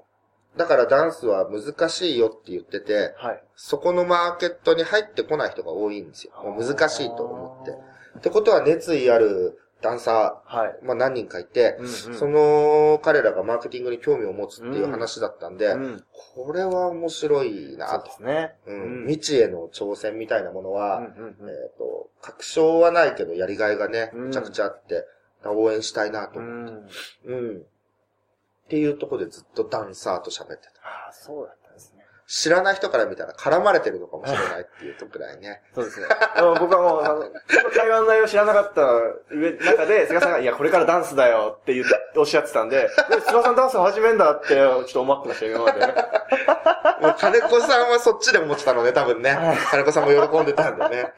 [0.57, 3.43] だからダンスは難しいよって言ってて、はい。
[3.55, 6.33] そこのマーケットに入ってこない人が多いんですよ。
[6.43, 7.71] もう難しいと思って。
[8.19, 10.55] ってことは熱意あるダンサて。
[10.57, 10.79] はい。
[10.83, 16.03] ー、まあ何人かいて、うんうんその彼らがマーケティングに興味を持つっていう話だったんで、うん。
[16.35, 18.05] これは面白いそうなと。
[18.05, 18.55] ですね。
[18.65, 25.05] うんうん未知への挑戦みたいなものは、うんうんうんえっ、と、確証はないけど、やりがいがね、うんめちゃくちゃあって、
[25.45, 27.29] 応援したいなとう思って。
[27.29, 27.31] ん。
[27.31, 27.57] うん。
[27.57, 30.81] っていうところでずっとダンサーと喋ってた。
[30.81, 31.64] ああ、そうだっ。
[32.27, 35.61] 知らない人から見たら絡まれてるのかもしれないっていうとくらいね。
[35.75, 36.07] そうですね。
[36.59, 37.29] 僕はもう、あの、こ
[37.63, 38.81] の会話の内容を知らなかった
[39.29, 41.85] 上、中で、菅さんが、いや、これからダンスだよって言う
[42.17, 45.93] おっしゃってたんで、え菅さんダンス始めんだって、ちょっと思ってましたよ、今までね。
[47.01, 49.57] もう金子さんはそっちで思ってたのね、多分ねはい。
[49.57, 51.13] 金子さんも喜んでたんだね。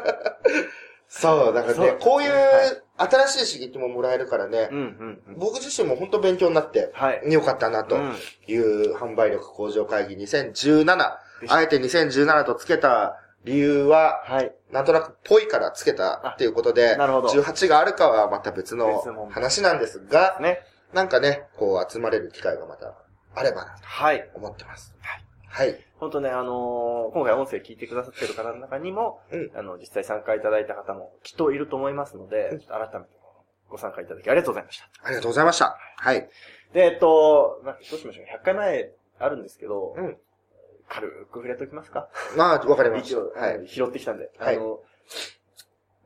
[1.06, 5.38] そう、だからねこういうはい新しい刺激ももらえるからねう、んうんうん。
[5.38, 7.32] 僕自身も本当勉強になって、はい。
[7.32, 8.14] よかったなとうん
[8.46, 10.84] いう販売力向上会議2017。
[11.40, 14.54] でしたあえて2017とつけた理由は、はい。
[14.70, 20.60] なんとなくぽいからつけたっていうことで、なるほど18があるかはまた別の話なんですが、ね。
[20.92, 22.94] なんかね、こう集まれる機会がまた
[23.34, 24.30] あればなとはい。
[24.34, 24.94] 思ってます。
[25.00, 25.24] はい。
[26.00, 33.12] 本当ね、あのー今回音声聞いてくださってる方の中にも、うんあの、実際参加いただいた方もきっといると思いますので、改めて
[33.68, 34.88] ご参加いただきありがとうございました。
[35.02, 35.78] ありがとうございました。
[35.96, 36.28] はい。
[36.72, 38.24] で、えっと、などうしましょう。
[38.40, 40.16] 100回前あるんですけど、うん
[40.86, 42.08] 軽く触れておきますか？
[42.36, 43.40] まあ、わかりまし一応、た。
[43.40, 43.66] はい。
[43.66, 44.30] 拾ってきたんで。
[44.38, 44.80] はいあの、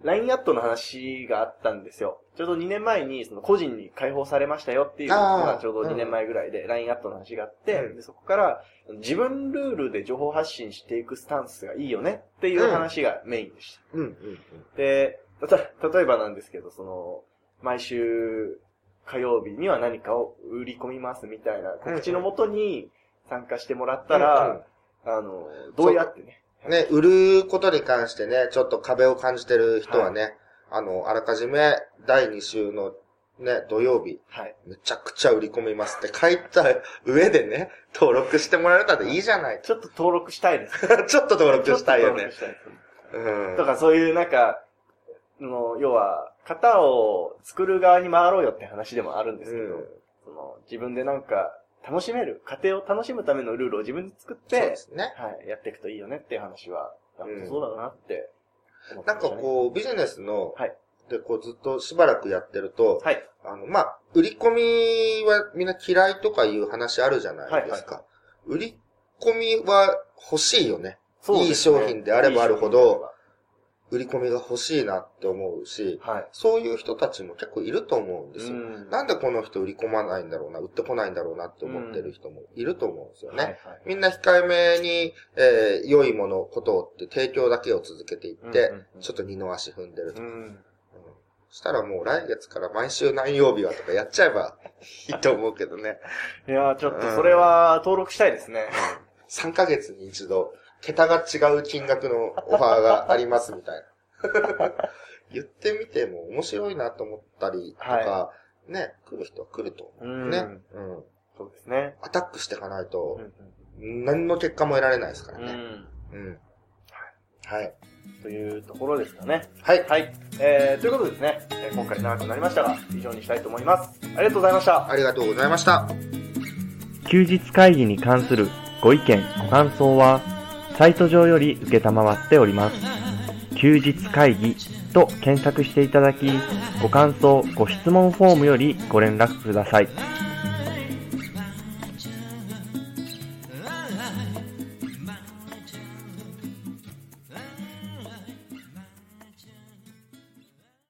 [0.03, 2.21] LINE アットの話があったんですよ。
[2.37, 7.97] ちょうど2年前に、その個人に解放されましたよっていうのがちょうど2年前ぐらいで LINE アットの話があって、うん。
[7.97, 8.63] でそこから
[8.99, 13.81] 自分ルールで情報発信していくスタンスがいいよねっていう話がメインでした。
[13.95, 14.03] うん。
[14.03, 14.39] うん。
[14.77, 17.23] で、例えばなんですけど、その、
[17.63, 18.61] 毎週
[19.05, 22.89] 火曜日には何かを売り込みますみたいな告知のもとに
[23.29, 24.65] 参加してもらったら、
[25.05, 26.43] あの、どうやってね。
[26.65, 26.71] うん。
[26.71, 30.35] ね、売ることに関してね、ちょっと壁を感じてる人はね、
[30.71, 31.75] あの、あらかじめ
[32.07, 32.95] 第2週の
[33.39, 34.57] ね、土曜日、はい。
[34.67, 36.65] めちゃくちゃ売り込みますって書いた
[37.05, 39.61] 上でね、登録してもらえたらいいじゃない。
[39.63, 40.87] ちょっと登録したいです。
[41.07, 42.31] ちょっと登録したいよね
[43.13, 43.57] うん。
[43.57, 44.63] とかそういうなんか、
[45.41, 49.87] の、要は、型を作る側に回ろうよって話でもあるんですけど、うん
[50.25, 55.15] その自分でなんか楽しめる、家庭を楽しむためのルールを自分で作っそうてで、すね。
[55.17, 58.31] はい、やっていくといいよねっていう話は、うんそうだなって
[58.93, 59.21] 思ってなん。
[59.21, 60.75] かこう、ビジネスの、はい
[61.09, 63.23] で、こうずっとしばらくやってると、はい。
[63.45, 68.05] あの、まあ、売り込みはみんな嫌いとかいう話あるじゃないですか。
[68.47, 68.79] 売り
[69.21, 70.99] 込みは欲しいよね。
[71.21, 73.11] そうねいい商品であればあるほど
[73.91, 76.29] 売り込みが欲しいなって思うしはい。
[76.33, 78.55] そういう人たちも結構いると思うんですよ。
[78.55, 83.45] んなんでこの人売り込まないんだろうな、売ってこないんだろうなって思ってる人もいると思うんですよね。
[83.45, 90.23] はいはいみんな控えめに、えー良いもの、ことをって提供だけを続けていって、うんうんうんちょっと二の足踏んでると。
[90.23, 90.29] うん。
[90.29, 90.59] うん
[91.51, 94.59] したらもう来月から毎週何曜日はとかやっちゃえば
[95.09, 95.99] いいと思うけどね。
[96.47, 98.69] いやーちょっとそれは登録したいですね。
[99.31, 103.83] 3ヶ月に一度、桁が違う金額のオファーがありますみたい
[104.23, 104.73] な。
[105.33, 108.33] 言ってみても面白いなと思ったりとか、は
[108.67, 110.31] ね、来る人は来ると思うう。
[110.31, 110.41] ね。
[110.41, 110.43] ん。
[110.43, 111.05] うん。
[111.37, 111.97] そうですね。
[112.03, 113.21] アタックしていかないと
[113.81, 115.53] う、ん何の結果も得られないですからね。
[116.13, 116.19] うん。
[116.19, 116.39] うん。
[117.45, 117.75] はい。
[118.23, 119.49] というところですかね。
[119.63, 119.87] はい。
[119.87, 120.13] はい。
[120.41, 124.01] えー、ということでですね、えー今回長くなりましたが、以上にしたいと思います。
[124.03, 124.91] ありがとうございました。
[124.91, 125.87] ありがとうございました。
[127.09, 128.49] 休日会議に関する
[128.83, 130.21] ご意見、ご感想は、
[130.79, 132.77] サイト上より受けたまわっております。
[133.57, 134.55] 休日会議
[134.95, 136.31] と検索していただき、
[136.81, 139.89] ご感想、ご質問フォームよりご連絡ください。